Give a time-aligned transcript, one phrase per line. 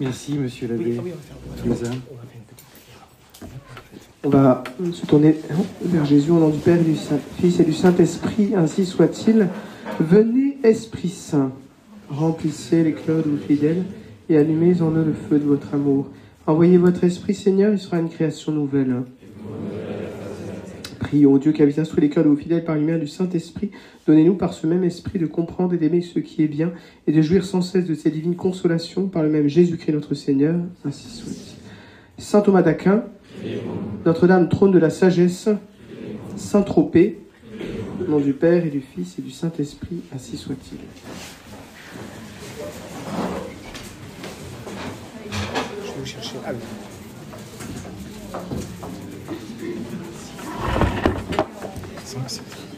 [0.00, 1.00] Merci, monsieur l'abbé.
[4.24, 4.62] On va
[4.92, 5.36] se tourner
[5.82, 6.94] vers Jésus au nom du Père, du
[7.38, 9.48] Fils et du Saint-Esprit, ainsi soit-il.
[10.00, 11.52] Venez, Esprit Saint,
[12.08, 13.84] remplissez les cœurs de vos fidèles
[14.28, 16.06] et allumez en eux le feu de votre amour.
[16.46, 19.02] Envoyez votre Esprit, Seigneur, il sera une création nouvelle.
[21.12, 23.70] Prions, Dieu qui habite tous les cœurs de vos fidèles par lumière du Saint-Esprit,
[24.06, 26.72] donnez-nous par ce même esprit de comprendre et d'aimer ce qui est bien
[27.06, 30.54] et de jouir sans cesse de ces divines consolations par le même Jésus-Christ notre Seigneur,
[30.86, 31.58] ainsi soit-il.
[32.16, 33.04] Saint Thomas d'Aquin,
[34.06, 35.50] Notre-Dame, trône de la sagesse,
[36.36, 37.18] Saint Tropez,
[38.00, 40.78] au nom du Père et du Fils et du Saint-Esprit, ainsi soit-il.
[45.82, 46.36] Je vais vous chercher.
[48.32, 48.38] Ah
[52.12, 52.71] すみません。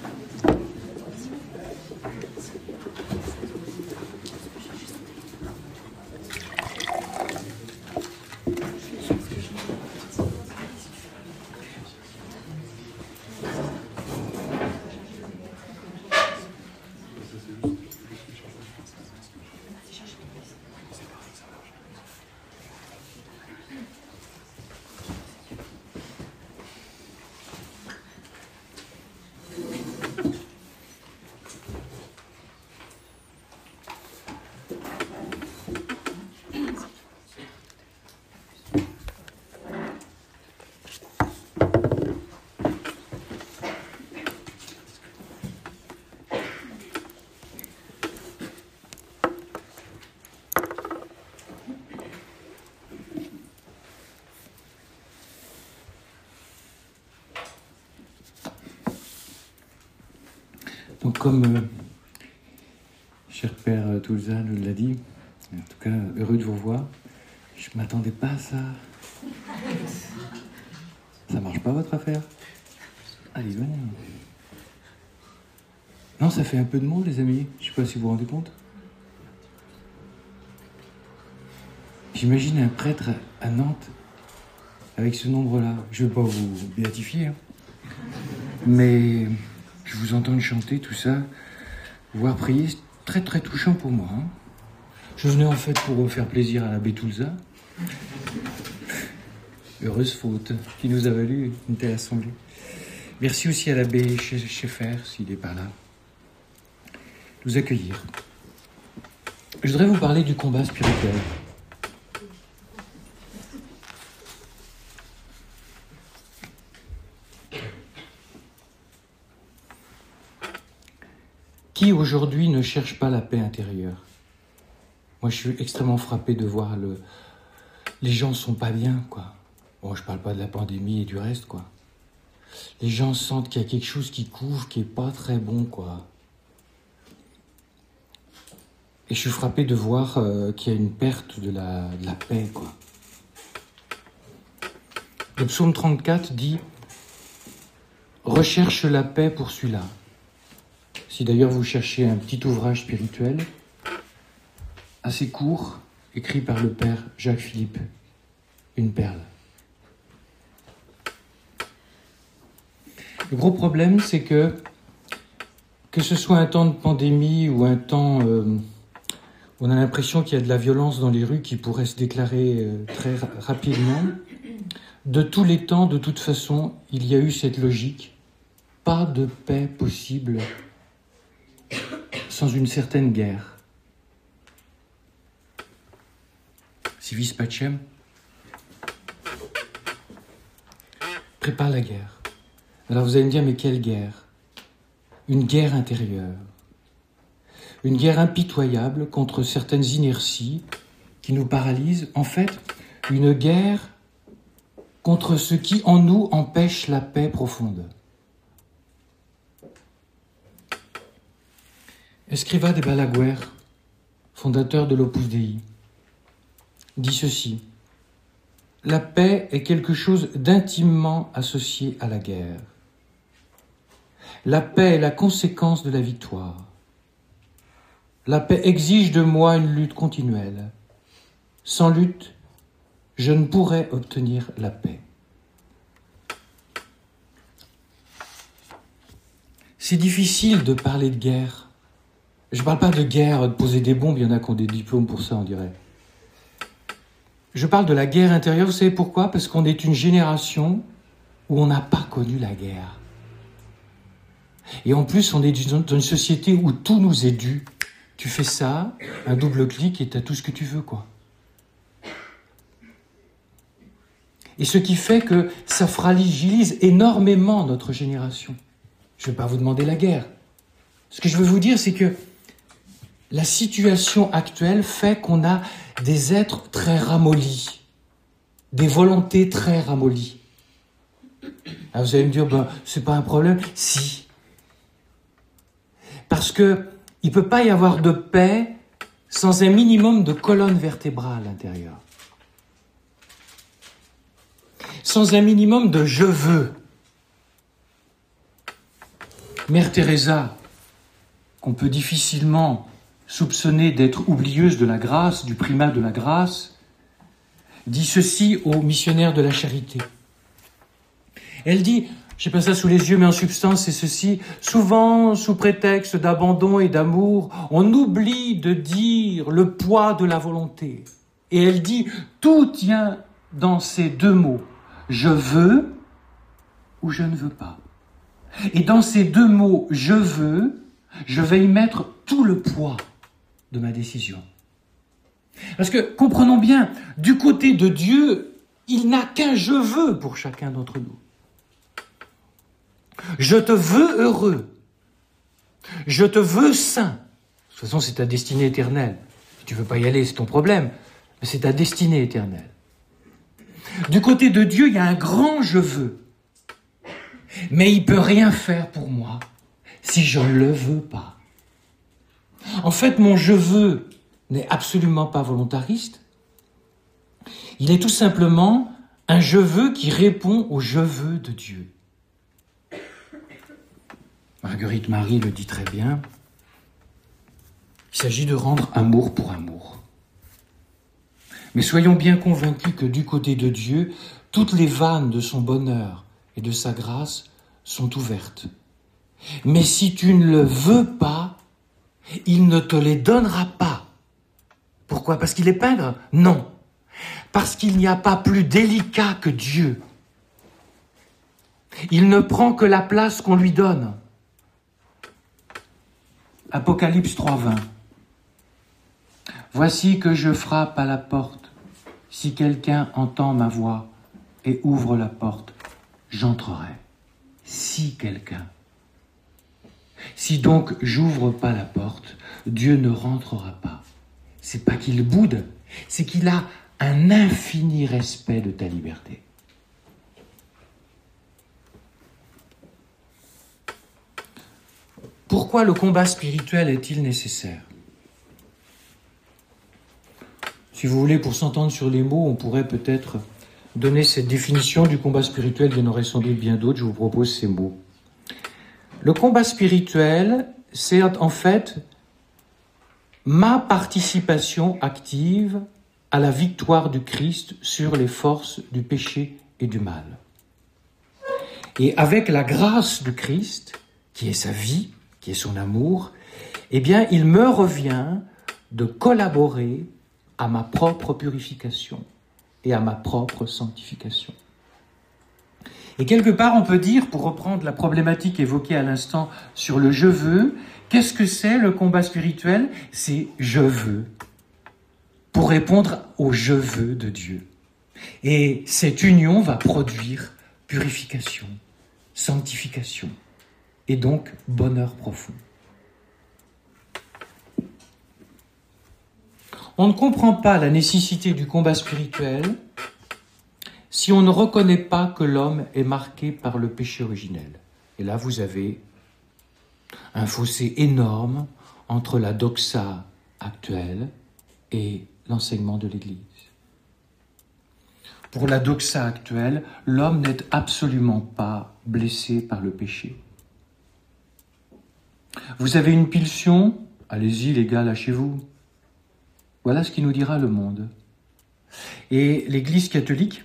[61.24, 61.60] Comme euh,
[63.30, 64.98] cher Père Toulza nous l'a dit,
[65.54, 66.84] en tout cas heureux de vous voir,
[67.56, 68.56] je ne m'attendais pas à ça.
[71.32, 72.20] Ça marche pas votre affaire?
[73.34, 73.68] Allez, venez.
[76.20, 78.08] Non, ça fait un peu de monde les amis, je sais pas si vous vous
[78.08, 78.52] rendez compte.
[82.12, 83.08] J'imagine un prêtre
[83.40, 83.88] à Nantes
[84.98, 85.74] avec ce nombre-là.
[85.90, 87.34] Je ne veux pas vous béatifier, hein.
[88.66, 89.26] mais
[89.84, 91.18] je vous entends chanter tout ça,
[92.14, 94.08] voir prier, c'est très très touchant pour moi.
[94.10, 94.24] Hein.
[95.16, 97.32] Je venais en fait pour faire plaisir à l'abbé Toulza.
[99.82, 102.32] Heureuse faute qui nous a valu une telle assemblée.
[103.20, 105.70] Merci aussi à l'abbé Schaeffer, s'il est par là,
[107.44, 108.02] nous accueillir.
[109.62, 111.14] Je voudrais vous parler du combat spirituel.
[121.74, 124.00] Qui aujourd'hui ne cherche pas la paix intérieure?
[125.20, 127.00] Moi, je suis extrêmement frappé de voir le.
[128.00, 129.34] Les gens sont pas bien, quoi.
[129.82, 131.64] Bon, je parle pas de la pandémie et du reste, quoi.
[132.80, 135.64] Les gens sentent qu'il y a quelque chose qui couvre, qui est pas très bon,
[135.64, 136.06] quoi.
[139.10, 141.90] Et je suis frappé de voir euh, qu'il y a une perte de la,
[142.28, 142.72] paix, quoi.
[145.36, 146.58] Le psaume 34 dit
[148.22, 149.82] Recherche la paix pour celui-là.
[151.08, 153.38] Si d'ailleurs vous cherchez un petit ouvrage spirituel,
[155.02, 155.78] assez court,
[156.14, 157.78] écrit par le père Jacques Philippe,
[158.76, 159.20] une perle.
[163.30, 164.54] Le gros problème, c'est que,
[165.90, 168.58] que ce soit un temps de pandémie ou un temps où euh,
[169.60, 171.96] on a l'impression qu'il y a de la violence dans les rues qui pourrait se
[171.96, 174.02] déclarer euh, très rapidement,
[175.06, 178.14] de tous les temps, de toute façon, il y a eu cette logique.
[178.84, 180.38] Pas de paix possible
[182.34, 183.56] sans une certaine guerre.
[186.98, 187.78] Civis Pacem
[191.38, 192.20] prépare la guerre.
[192.90, 194.26] Alors vous allez me dire, mais quelle guerre?
[195.28, 196.34] Une guerre intérieure.
[197.84, 200.64] Une guerre impitoyable contre certaines inerties
[201.22, 202.10] qui nous paralysent.
[202.16, 202.50] En fait,
[203.10, 203.90] une guerre
[205.04, 207.88] contre ce qui en nous empêche la paix profonde.
[212.30, 213.34] Escriva de Balaguer,
[214.32, 215.58] fondateur de l'Opus Dei,
[216.96, 217.62] dit ceci
[218.82, 222.60] La paix est quelque chose d'intimement associé à la guerre.
[224.46, 226.56] La paix est la conséquence de la victoire.
[228.26, 230.70] La paix exige de moi une lutte continuelle.
[231.62, 232.32] Sans lutte,
[233.16, 234.98] je ne pourrais obtenir la paix.
[239.78, 241.63] C'est difficile de parler de guerre
[242.54, 244.54] je parle pas de guerre, de poser des bombes, il y en a qui ont
[244.54, 245.72] des diplômes pour ça, on dirait.
[247.52, 249.30] je parle de la guerre intérieure, vous savez pourquoi?
[249.30, 250.82] Parce qu'on est une génération
[251.48, 252.98] où on n'a pas connu la guerre.
[254.86, 257.64] Et en plus, on est dans une société où tout nous est dû.
[258.16, 258.96] Tu fais ça,
[259.26, 261.06] un double clic et tu as tout ce que tu veux, quoi.
[264.58, 268.54] Et ce qui fait que ça fragilise énormément notre génération.
[269.18, 270.24] Je ne vais pas vous demander la guerre.
[271.10, 272.14] Ce que je veux vous dire, c'est que
[273.34, 275.60] la situation actuelle fait qu'on a
[276.04, 277.80] des êtres très ramollis,
[278.72, 280.38] des volontés très ramollies.
[281.92, 283.60] Alors vous allez me dire, ben, c'est pas un problème?
[283.74, 284.28] Si.
[286.28, 286.86] Parce que
[287.24, 288.76] il peut pas y avoir de paix
[289.28, 291.98] sans un minimum de colonne vertébrale à l'intérieur.
[295.02, 296.72] Sans un minimum de je veux.
[299.68, 300.56] Mère Teresa,
[301.60, 302.86] qu'on peut difficilement
[303.26, 306.78] soupçonnée d'être oublieuse de la grâce, du primat de la grâce,
[307.86, 309.98] dit ceci aux missionnaires de la charité.
[311.64, 314.40] Elle dit, j'ai pas ça sous les yeux, mais en substance, c'est ceci.
[314.60, 321.04] Souvent, sous prétexte d'abandon et d'amour, on oublie de dire le poids de la volonté.
[321.50, 322.08] Et elle dit,
[322.40, 323.18] tout tient
[323.52, 324.62] dans ces deux mots.
[325.08, 325.94] Je veux
[327.02, 327.78] ou je ne veux pas.
[328.72, 330.82] Et dans ces deux mots, je veux,
[331.26, 332.96] je vais y mettre tout le poids
[333.74, 334.40] de ma décision.
[335.76, 338.56] Parce que, comprenons bien, du côté de Dieu,
[338.88, 341.18] il n'a qu'un je veux pour chacun d'entre nous.
[343.38, 344.68] Je te veux heureux.
[346.06, 347.10] Je te veux saint.
[347.10, 349.16] De toute façon, c'est ta destinée éternelle.
[349.58, 350.90] Si tu veux pas y aller, c'est ton problème.
[351.40, 352.70] Mais c'est ta destinée éternelle.
[354.08, 356.20] Du côté de Dieu, il y a un grand je veux.
[357.70, 359.40] Mais il peut rien faire pour moi
[360.02, 361.33] si je ne le veux pas.
[362.82, 364.08] En fait, mon je veux
[364.50, 366.20] n'est absolument pas volontariste.
[367.78, 368.92] Il est tout simplement
[369.28, 371.90] un je veux qui répond au je veux de Dieu.
[374.62, 376.20] Marguerite Marie le dit très bien.
[378.12, 379.98] Il s'agit de rendre amour pour amour.
[381.74, 384.14] Mais soyons bien convaincus que du côté de Dieu,
[384.52, 386.24] toutes les vannes de son bonheur
[386.56, 387.44] et de sa grâce
[387.82, 388.66] sont ouvertes.
[389.64, 391.53] Mais si tu ne le veux pas,
[392.46, 394.06] il ne te les donnera pas.
[395.06, 395.38] Pourquoi?
[395.38, 396.14] Parce qu'il est pingre?
[396.32, 396.70] Non.
[397.52, 400.00] Parce qu'il n'y a pas plus délicat que Dieu.
[402.10, 404.14] Il ne prend que la place qu'on lui donne.
[406.72, 407.76] Apocalypse 3.20.
[409.72, 411.70] Voici que je frappe à la porte.
[412.30, 414.08] Si quelqu'un entend ma voix
[414.64, 415.72] et ouvre la porte,
[416.30, 416.94] j'entrerai.
[417.64, 418.66] Si quelqu'un.
[420.36, 422.36] Si donc j'ouvre pas la porte,
[422.66, 424.02] Dieu ne rentrera pas.
[424.60, 425.64] C'est pas qu'il boude,
[426.08, 426.64] c'est qu'il a
[427.00, 429.42] un infini respect de ta liberté.
[435.48, 437.82] Pourquoi le combat spirituel est-il nécessaire?
[440.92, 443.36] Si vous voulez, pour s'entendre sur les mots, on pourrait peut-être
[443.94, 445.90] donner cette définition du combat spirituel.
[445.92, 446.98] Il y en aurait sans doute bien d'autres.
[446.98, 447.98] Je vous propose ces mots.
[449.24, 451.96] Le combat spirituel, c'est en fait
[453.46, 455.80] ma participation active
[456.30, 460.24] à la victoire du Christ sur les forces du péché et du mal.
[461.98, 463.98] Et avec la grâce du Christ,
[464.34, 465.08] qui est sa vie,
[465.40, 466.32] qui est son amour,
[466.90, 468.40] eh bien, il me revient
[468.92, 470.04] de collaborer
[470.58, 472.22] à ma propre purification
[472.84, 474.52] et à ma propre sanctification.
[476.18, 480.12] Et quelque part, on peut dire, pour reprendre la problématique évoquée à l'instant sur le
[480.12, 480.76] je veux,
[481.08, 482.88] qu'est-ce que c'est le combat spirituel?
[483.10, 484.26] C'est je veux,
[485.52, 487.66] pour répondre au je veux de Dieu.
[488.44, 490.52] Et cette union va produire
[490.86, 491.66] purification,
[492.32, 493.28] sanctification,
[494.06, 495.54] et donc bonheur profond.
[499.96, 502.62] On ne comprend pas la nécessité du combat spirituel
[504.14, 507.80] si on ne reconnaît pas que l'homme est marqué par le péché originel.
[508.20, 509.00] Et là, vous avez
[510.34, 511.66] un fossé énorme
[512.06, 513.26] entre la doxa
[513.58, 514.28] actuelle
[514.92, 516.38] et l'enseignement de l'Église.
[518.52, 523.34] Pour la doxa actuelle, l'homme n'est absolument pas blessé par le péché.
[525.80, 526.96] Vous avez une pulsion?
[527.28, 528.64] Allez-y les gars, lâchez-vous.
[529.82, 531.08] Voilà ce qui nous dira le monde.
[532.30, 533.64] Et l'Église catholique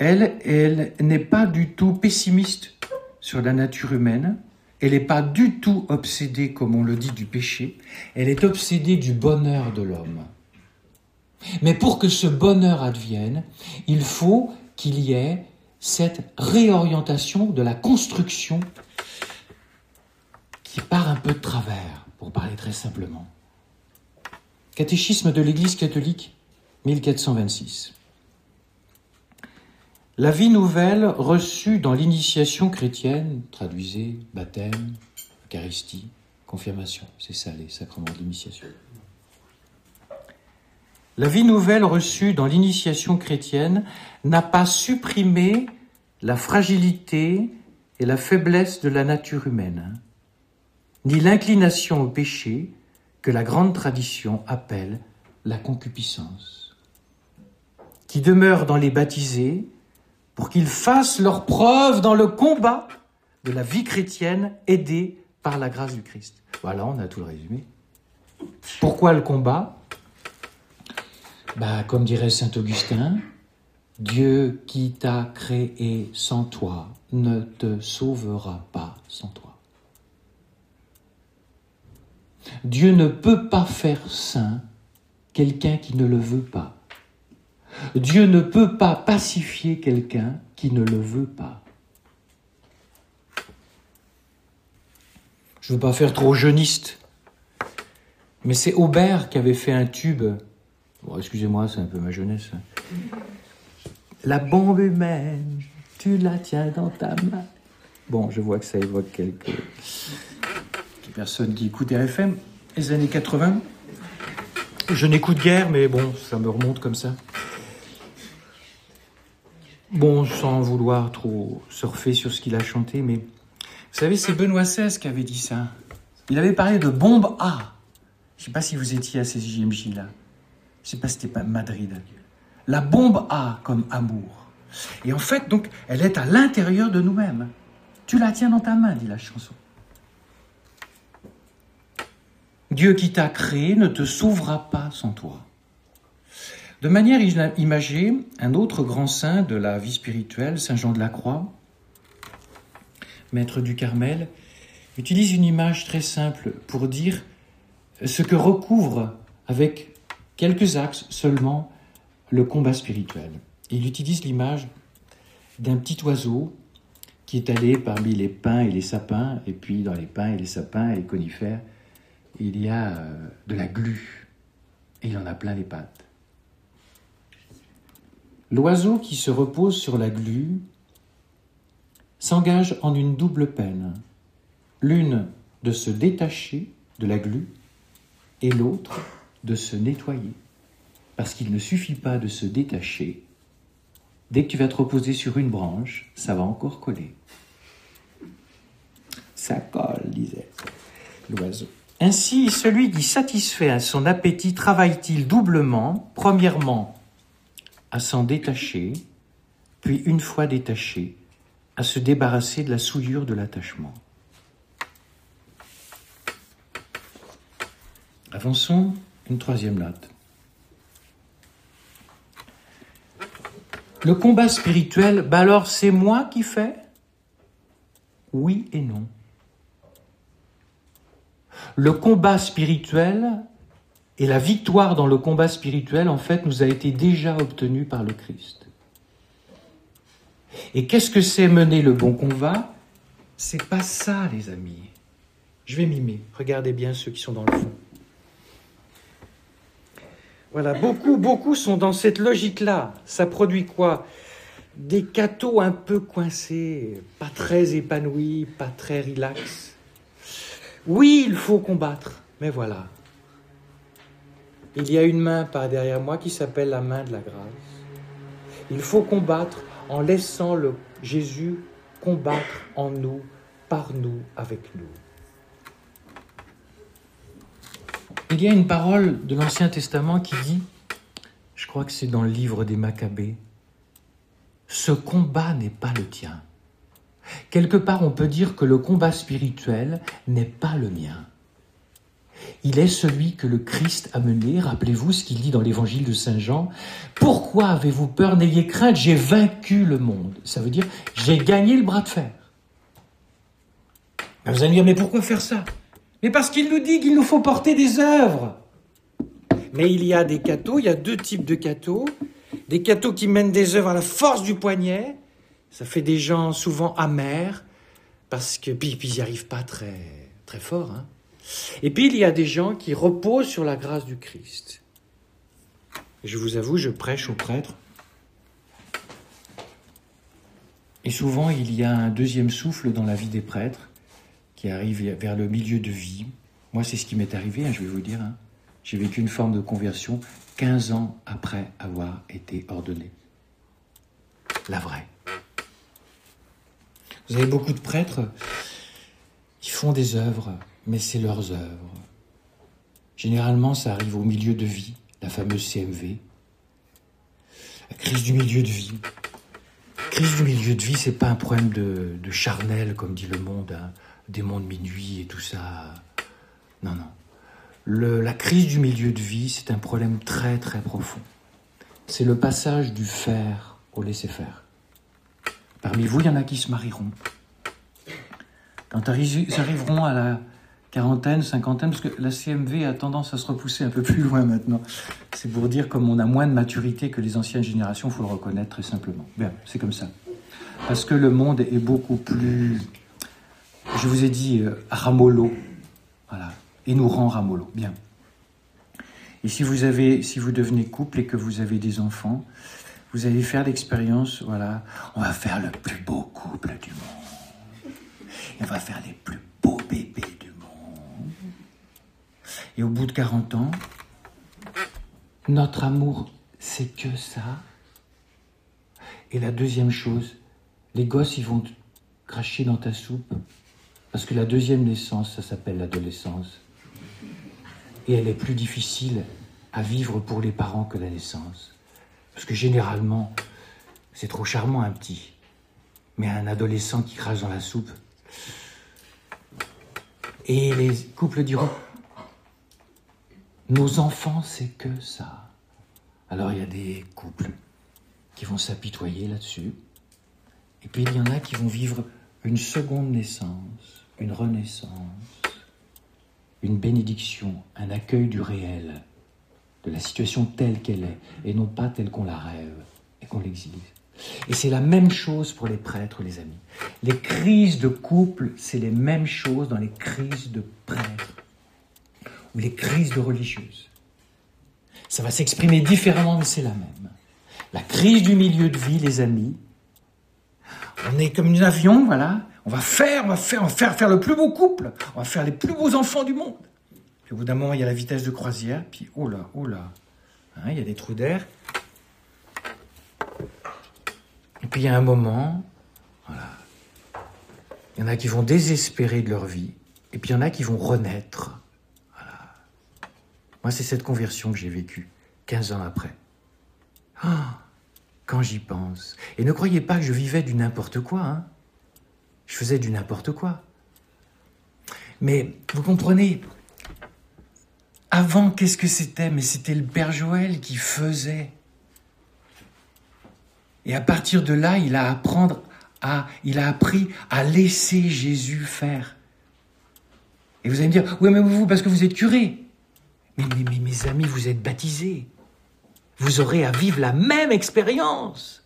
[0.00, 2.74] elle, n'est pas du tout pessimiste
[3.20, 4.38] sur la nature humaine.
[4.80, 7.76] Elle n'est pas du tout obsédée, comme on le dit, du péché.
[8.14, 10.24] Elle est obsédée du bonheur de l'homme.
[11.60, 13.42] Mais pour que ce bonheur advienne,
[13.86, 15.44] il faut qu'il y ait
[15.80, 18.60] cette réorientation de la construction
[20.64, 23.26] qui part un peu de travers, pour parler très simplement.
[24.74, 26.34] Catéchisme de l'Église catholique,
[26.86, 27.92] 1426.
[30.20, 34.92] La vie nouvelle reçue dans l'initiation chrétienne, traduisez baptême,
[35.46, 36.08] Eucharistie,
[36.46, 38.66] confirmation, c'est ça les sacrements de l'initiation.
[41.16, 43.86] La vie nouvelle reçue dans l'initiation chrétienne
[44.22, 45.64] n'a pas supprimé
[46.20, 47.48] la fragilité
[47.98, 49.98] et la faiblesse de la nature humaine,
[51.06, 52.74] ni l'inclination au péché
[53.22, 55.00] que la grande tradition appelle
[55.46, 56.76] la concupiscence,
[58.06, 59.66] qui demeure dans les baptisés
[60.40, 62.88] pour qu'ils fassent leur preuve dans le combat
[63.44, 66.34] de la vie chrétienne aidée par la grâce du Christ.
[66.62, 67.66] Voilà, on a tout le résumé.
[68.80, 69.76] Pourquoi le combat?
[71.58, 73.18] Bah, Comme dirait Saint Augustin,
[73.98, 79.58] Dieu qui t'a créé sans toi ne te sauvera pas sans toi.
[82.64, 84.62] Dieu ne peut pas faire saint
[85.34, 86.79] quelqu'un qui ne le veut pas.
[87.94, 91.62] Dieu ne peut pas pacifier quelqu'un qui ne le veut pas.
[95.60, 96.98] Je ne veux pas faire trop jeuniste,
[98.44, 100.24] mais c'est Aubert qui avait fait un tube.
[101.02, 102.50] Bon, excusez-moi, c'est un peu ma jeunesse.
[104.24, 105.60] La bombe humaine,
[105.98, 107.44] tu la tiens dans ta main.
[108.08, 109.56] Bon, je vois que ça évoque quelques,
[111.14, 112.36] personnes qui écoutent RFM.
[112.76, 113.60] Les années 80.
[114.90, 117.14] Je n'écoute guère, mais bon, ça me remonte comme ça.
[119.92, 124.62] Bon, sans vouloir trop surfer sur ce qu'il a chanté, mais vous savez, c'est Benoît
[124.62, 125.66] XVI qui avait dit ça.
[126.28, 127.72] Il avait parlé de bombe A.
[128.36, 130.06] Je ne sais pas si vous étiez à ces JMJ là.
[130.84, 132.00] Je sais pas si c'était pas Madrid.
[132.68, 134.46] La bombe A comme amour.
[135.04, 137.48] Et en fait, donc, elle est à l'intérieur de nous-mêmes.
[138.06, 139.54] Tu la tiens dans ta main, dit la chanson.
[142.70, 145.40] Dieu qui t'a créé ne te sauvera pas sans toi.
[146.82, 147.20] De manière
[147.58, 151.52] imagée, un autre grand saint de la vie spirituelle, Saint Jean de la Croix,
[153.32, 154.28] maître du Carmel,
[154.96, 157.22] utilise une image très simple pour dire
[158.02, 159.14] ce que recouvre
[159.46, 159.94] avec
[160.38, 161.70] quelques axes seulement
[162.30, 163.30] le combat spirituel.
[163.70, 164.66] Il utilise l'image
[165.58, 166.56] d'un petit oiseau
[167.26, 170.38] qui est allé parmi les pins et les sapins, et puis dans les pins et
[170.38, 171.60] les sapins et les conifères,
[172.40, 174.28] il y a euh, de la glu,
[175.02, 175.99] et il en a plein les pattes.
[178.50, 180.60] L'oiseau qui se repose sur la glu
[182.18, 183.94] s'engage en une double peine,
[184.80, 185.26] l'une
[185.62, 187.46] de se détacher de la glu
[188.42, 189.00] et l'autre
[189.44, 190.32] de se nettoyer,
[191.16, 193.22] parce qu'il ne suffit pas de se détacher.
[194.32, 197.14] Dès que tu vas te reposer sur une branche, ça va encore coller.
[199.34, 200.48] Ça colle, disait
[201.30, 201.68] l'oiseau.
[202.00, 206.99] Ainsi, celui qui satisfait à son appétit travaille-t-il doublement, premièrement
[207.90, 208.92] à s'en détacher,
[209.80, 211.16] puis une fois détaché,
[211.76, 213.94] à se débarrasser de la souillure de l'attachement.
[218.32, 218.94] Avançons
[219.28, 220.08] une troisième note.
[224.02, 226.74] Le combat spirituel, bah alors c'est moi qui fais?
[228.32, 229.06] Oui et non.
[231.76, 233.42] Le combat spirituel,
[234.20, 238.04] et la victoire dans le combat spirituel, en fait, nous a été déjà obtenue par
[238.04, 238.66] le Christ.
[240.74, 242.74] Et qu'est-ce que c'est mener le bon combat?
[243.38, 244.82] C'est pas ça, les amis.
[245.64, 246.20] Je vais mimer.
[246.38, 247.72] Regardez bien ceux qui sont dans le fond.
[250.52, 252.92] Voilà, beaucoup, beaucoup sont dans cette logique-là.
[253.06, 254.06] Ça produit quoi?
[254.76, 259.74] Des cathos un peu coincés, pas très épanouis, pas très relax.
[260.86, 262.86] Oui, il faut combattre, mais voilà,
[264.76, 267.34] il y a une main par derrière moi qui s'appelle la main de la grâce.
[268.70, 271.58] Il faut combattre en laissant le Jésus
[272.00, 273.20] combattre en nous,
[273.68, 274.86] par nous, avec nous.
[278.30, 280.62] Il y a une parole de l'Ancien Testament qui dit,
[281.56, 283.36] je crois que c'est dans le livre des Maccabées,
[284.68, 286.42] ce combat n'est pas le tien.
[287.50, 291.26] Quelque part, on peut dire que le combat spirituel n'est pas le mien.
[292.64, 294.60] Il est celui que le Christ a mené.
[294.60, 296.70] Rappelez-vous ce qu'il dit dans l'évangile de Saint Jean.
[297.14, 298.36] Pourquoi avez-vous peur?
[298.36, 300.34] N'ayez crainte, j'ai vaincu le monde.
[300.44, 302.30] Ça veut dire, j'ai gagné le bras de fer.
[304.46, 305.64] vous allez me dire, mais pourquoi faire ça?
[306.22, 308.56] Mais parce qu'il nous dit qu'il nous faut porter des œuvres.
[309.72, 312.04] Mais il y a des cathos, il y a deux types de cathos.
[312.68, 315.16] Des cathos qui mènent des œuvres à la force du poignet.
[315.70, 317.64] Ça fait des gens souvent amers,
[318.28, 320.90] parce que puis, puis ils n'y arrivent pas très, très fort.
[320.90, 321.06] Hein.
[321.82, 324.82] Et puis il y a des gens qui reposent sur la grâce du Christ.
[326.24, 327.74] Je vous avoue, je prêche aux prêtres.
[331.04, 333.88] Et souvent, il y a un deuxième souffle dans la vie des prêtres
[334.54, 336.26] qui arrive vers le milieu de vie.
[336.74, 338.20] Moi, c'est ce qui m'est arrivé, hein, je vais vous dire.
[338.20, 338.36] Hein.
[338.84, 340.20] J'ai vécu une forme de conversion
[340.58, 343.10] 15 ans après avoir été ordonné.
[344.68, 345.06] La vraie.
[347.28, 348.20] Vous avez beaucoup de prêtres,
[349.62, 350.58] ils font des œuvres,
[350.90, 351.94] mais c'est leurs œuvres.
[353.16, 356.16] Généralement, ça arrive au milieu de vie, la fameuse CMV.
[357.90, 358.92] La crise du milieu de vie.
[360.10, 363.70] Crise du milieu de vie, c'est pas un problème de, charnel, comme dit le monde,
[363.72, 363.92] hein,
[364.28, 365.94] des mondes minuit et tout ça.
[366.82, 368.20] Non, non.
[368.22, 371.20] La crise du milieu de vie, c'est un problème très très profond.
[372.08, 374.64] C'est le passage du faire au laisser-faire.
[375.82, 377.12] Parmi vous, il y en a qui se marieront.
[378.88, 380.40] Quand ils arriveront à la
[380.90, 384.44] quarantaine, cinquantaine, parce que la CMV a tendance à se repousser un peu plus loin
[384.44, 384.80] maintenant.
[385.34, 388.22] C'est pour dire comme on a moins de maturité que les anciennes générations, il faut
[388.22, 389.26] le reconnaître très simplement.
[389.36, 390.08] Bien, c'est comme ça.
[390.88, 392.80] Parce que le monde est beaucoup plus,
[393.98, 395.52] je vous ai dit, euh, ramolo.
[396.28, 396.52] Voilà.
[396.86, 397.70] Et nous rend ramolo.
[397.74, 397.92] Bien.
[399.44, 402.44] Et si vous avez, si vous devenez couple et que vous avez des enfants,
[403.12, 404.84] vous allez faire l'expérience, voilà,
[405.16, 407.92] on va faire le plus beau couple du monde.
[408.60, 410.39] on va faire les plus beaux bébés.
[412.78, 413.70] Et au bout de 40 ans,
[415.48, 417.60] notre amour, c'est que ça.
[419.32, 420.36] Et la deuxième chose,
[420.94, 421.62] les gosses, ils vont
[422.26, 423.34] cracher dans ta soupe.
[424.12, 426.60] Parce que la deuxième naissance, ça s'appelle l'adolescence.
[428.08, 429.24] Et elle est plus difficile
[429.72, 431.74] à vivre pour les parents que la naissance.
[432.34, 433.32] Parce que généralement,
[434.12, 435.32] c'est trop charmant un petit.
[436.18, 437.90] Mais un adolescent qui crache dans la soupe.
[440.46, 441.70] Et les couples diront,
[443.70, 445.48] nos enfants, c'est que ça.
[446.28, 447.50] Alors il y a des couples
[448.34, 449.72] qui vont s'apitoyer là-dessus.
[450.82, 452.04] Et puis il y en a qui vont vivre
[452.42, 454.90] une seconde naissance, une renaissance,
[456.62, 459.02] une bénédiction, un accueil du réel
[459.84, 462.82] de la situation telle qu'elle est, et non pas telle qu'on la rêve
[463.22, 463.72] et qu'on l'exige.
[464.48, 466.58] Et c'est la même chose pour les prêtres, les amis.
[467.02, 471.39] Les crises de couple, c'est les mêmes choses dans les crises de prêtres
[472.54, 473.88] ou les crises de religieuses.
[475.08, 477.10] Ça va s'exprimer différemment, mais c'est la même.
[477.72, 479.56] La crise du milieu de vie, les amis,
[481.12, 482.42] on est comme un avion, voilà.
[482.66, 484.92] On va faire, on va faire, on va faire, faire le plus beau couple.
[485.14, 486.56] On va faire les plus beaux enfants du monde
[487.30, 489.66] au bout d'un moment, il y a la vitesse de croisière, puis oh là, oh
[489.66, 491.46] hein, il y a des trous d'air.
[494.62, 495.62] Et puis il y a un moment,
[496.26, 496.42] voilà,
[497.96, 499.72] il y en a qui vont désespérer de leur vie,
[500.12, 501.59] et puis il y en a qui vont renaître.
[503.62, 505.10] Moi, c'est cette conversion que j'ai vécue
[505.46, 506.14] 15 ans après.
[507.22, 507.58] Ah,
[508.26, 509.16] quand j'y pense.
[509.38, 511.20] Et ne croyez pas que je vivais du n'importe quoi.
[511.20, 511.44] Hein.
[512.46, 513.62] Je faisais du n'importe quoi.
[515.20, 516.40] Mais vous comprenez,
[518.10, 519.30] avant, qu'est-ce que c'était?
[519.30, 521.52] Mais c'était le Père Joël qui faisait.
[523.84, 525.62] Et à partir de là, il a, apprendre
[526.00, 529.16] à, il a appris à laisser Jésus faire.
[530.64, 532.59] Et vous allez me dire, oui, mais vous, parce que vous êtes curé.
[533.36, 533.44] Mais,
[533.80, 535.26] mes amis, vous êtes baptisés.
[536.18, 538.62] Vous aurez à vivre la même expérience,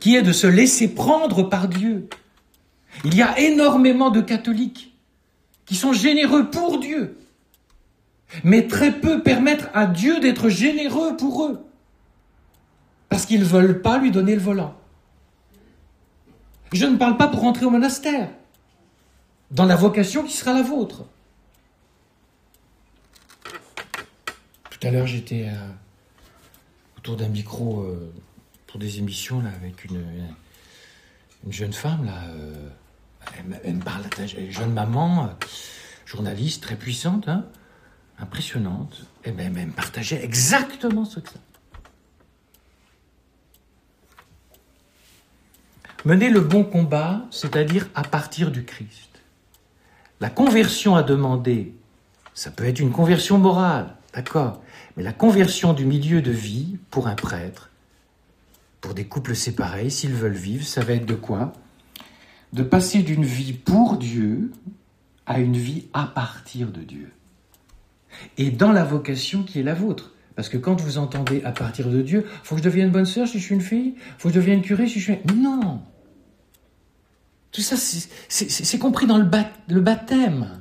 [0.00, 2.08] qui est de se laisser prendre par Dieu.
[3.04, 4.94] Il y a énormément de catholiques
[5.66, 7.18] qui sont généreux pour Dieu,
[8.44, 11.66] mais très peu permettre à Dieu d'être généreux pour eux,
[13.08, 14.74] parce qu'ils ne veulent pas lui donner le volant.
[16.72, 18.30] Je ne parle pas pour rentrer au monastère,
[19.50, 21.04] dans la vocation qui sera la vôtre.
[24.78, 25.68] Tout à l'heure, j'étais euh,
[26.98, 28.12] autour d'un micro euh,
[28.68, 30.04] pour des émissions là, avec une,
[31.44, 32.24] une jeune femme là.
[32.28, 32.68] Euh,
[33.64, 34.04] elle, me parle,
[34.38, 35.30] une jeune maman,
[36.06, 37.44] journaliste très puissante, hein,
[38.18, 39.04] impressionnante.
[39.24, 41.40] Et ben, elle me partageait exactement ce que ça.
[46.04, 49.20] Mener le bon combat, c'est-à-dire à partir du Christ.
[50.20, 51.74] La conversion à demander,
[52.34, 54.62] ça peut être une conversion morale, d'accord,
[54.98, 57.70] mais la conversion du milieu de vie pour un prêtre,
[58.80, 61.52] pour des couples séparés, s'ils veulent vivre, ça va être de quoi?
[62.52, 64.50] De passer d'une vie pour Dieu
[65.24, 67.12] à une vie à partir de Dieu.
[68.38, 70.14] et dans la vocation qui est la vôtre.
[70.34, 73.28] Parce que quand vous entendez à partir de Dieu, faut que je devienne bonne sœur
[73.28, 75.18] si je suis une fille, faut que je devienne curé si je suis.
[75.36, 75.80] Non
[77.52, 79.28] Tout ça, c'est compris dans le,
[79.68, 80.60] le baptême.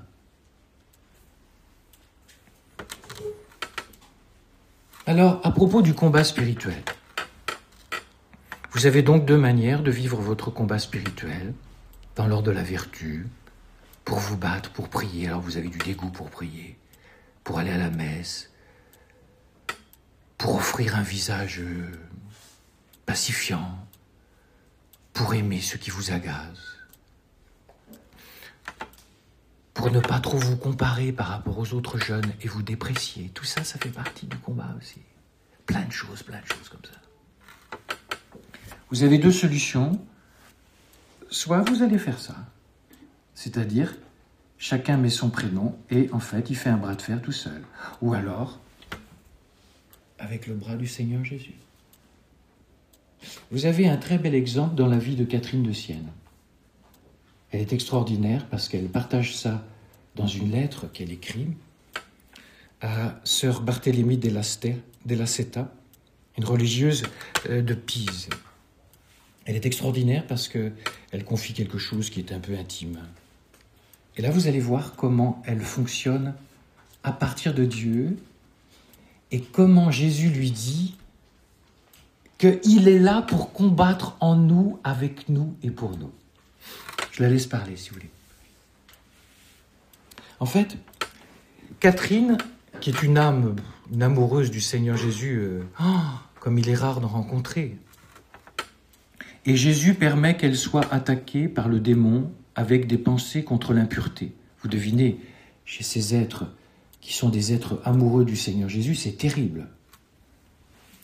[5.10, 6.84] Alors, à propos du combat spirituel,
[8.72, 11.54] vous avez donc deux manières de vivre votre combat spirituel,
[12.18, 13.26] dans l'ordre de la vertu,
[14.04, 15.28] pour vous battre, pour prier.
[15.28, 16.78] Alors vous avez du dégoût pour prier,
[17.46, 18.52] pour aller à la messe,
[20.38, 21.90] pour offrir un visage euh,
[23.06, 23.78] pacifiant,
[25.14, 26.67] pour aimer ceux qui vous agacent,
[29.78, 33.30] pour ne pas trop vous comparer par rapport aux autres jeunes et vous déprécier.
[33.34, 35.02] Tout ça, ça fait partie du combat aussi.
[35.68, 37.96] Plein de choses, plein de choses comme ça.
[38.90, 40.02] Vous avez deux solutions.
[41.30, 42.36] Soit vous allez faire ça,
[43.36, 43.94] c'est-à-dire
[44.58, 47.62] chacun met son prénom et en fait il fait un bras de fer tout seul.
[48.02, 48.60] Ou alors
[50.20, 51.56] avec le bras du Seigneur Jésus.
[53.52, 56.08] Vous avez un très bel exemple dans la vie de Catherine de Sienne.
[57.52, 59.66] Elle est extraordinaire parce qu'elle partage ça
[60.16, 61.48] dans une lettre qu'elle écrit
[62.82, 65.72] à sœur Barthélemy della Seta,
[66.38, 67.04] une religieuse
[67.50, 68.30] euh, de Pise.
[69.46, 73.00] Elle est extraordinaire parce qu'elle confie quelque chose qui est un peu intime.
[74.18, 76.34] Et là, vous allez voir comment elle fonctionne
[77.04, 78.18] à partir de Dieu
[79.32, 80.96] et comment Jésus lui dit
[82.38, 86.12] qu'il est là pour combattre en nous, avec nous et pour nous.
[87.18, 88.12] Je la laisse parler, si vous voulez.
[90.40, 90.78] En fait,
[91.80, 92.38] Catherine,
[92.80, 93.56] qui est une âme,
[93.92, 96.00] une amoureuse du Seigneur Jésus, euh, oh,
[96.40, 97.76] comme il est rare d'en rencontrer,
[99.48, 104.36] et Jésus permet qu'elle soit attaquée par le démon avec des pensées contre l'impureté.
[104.62, 105.20] Vous devinez,
[105.66, 106.46] chez ces êtres
[107.02, 109.70] qui sont des êtres amoureux du Seigneur Jésus, c'est terrible.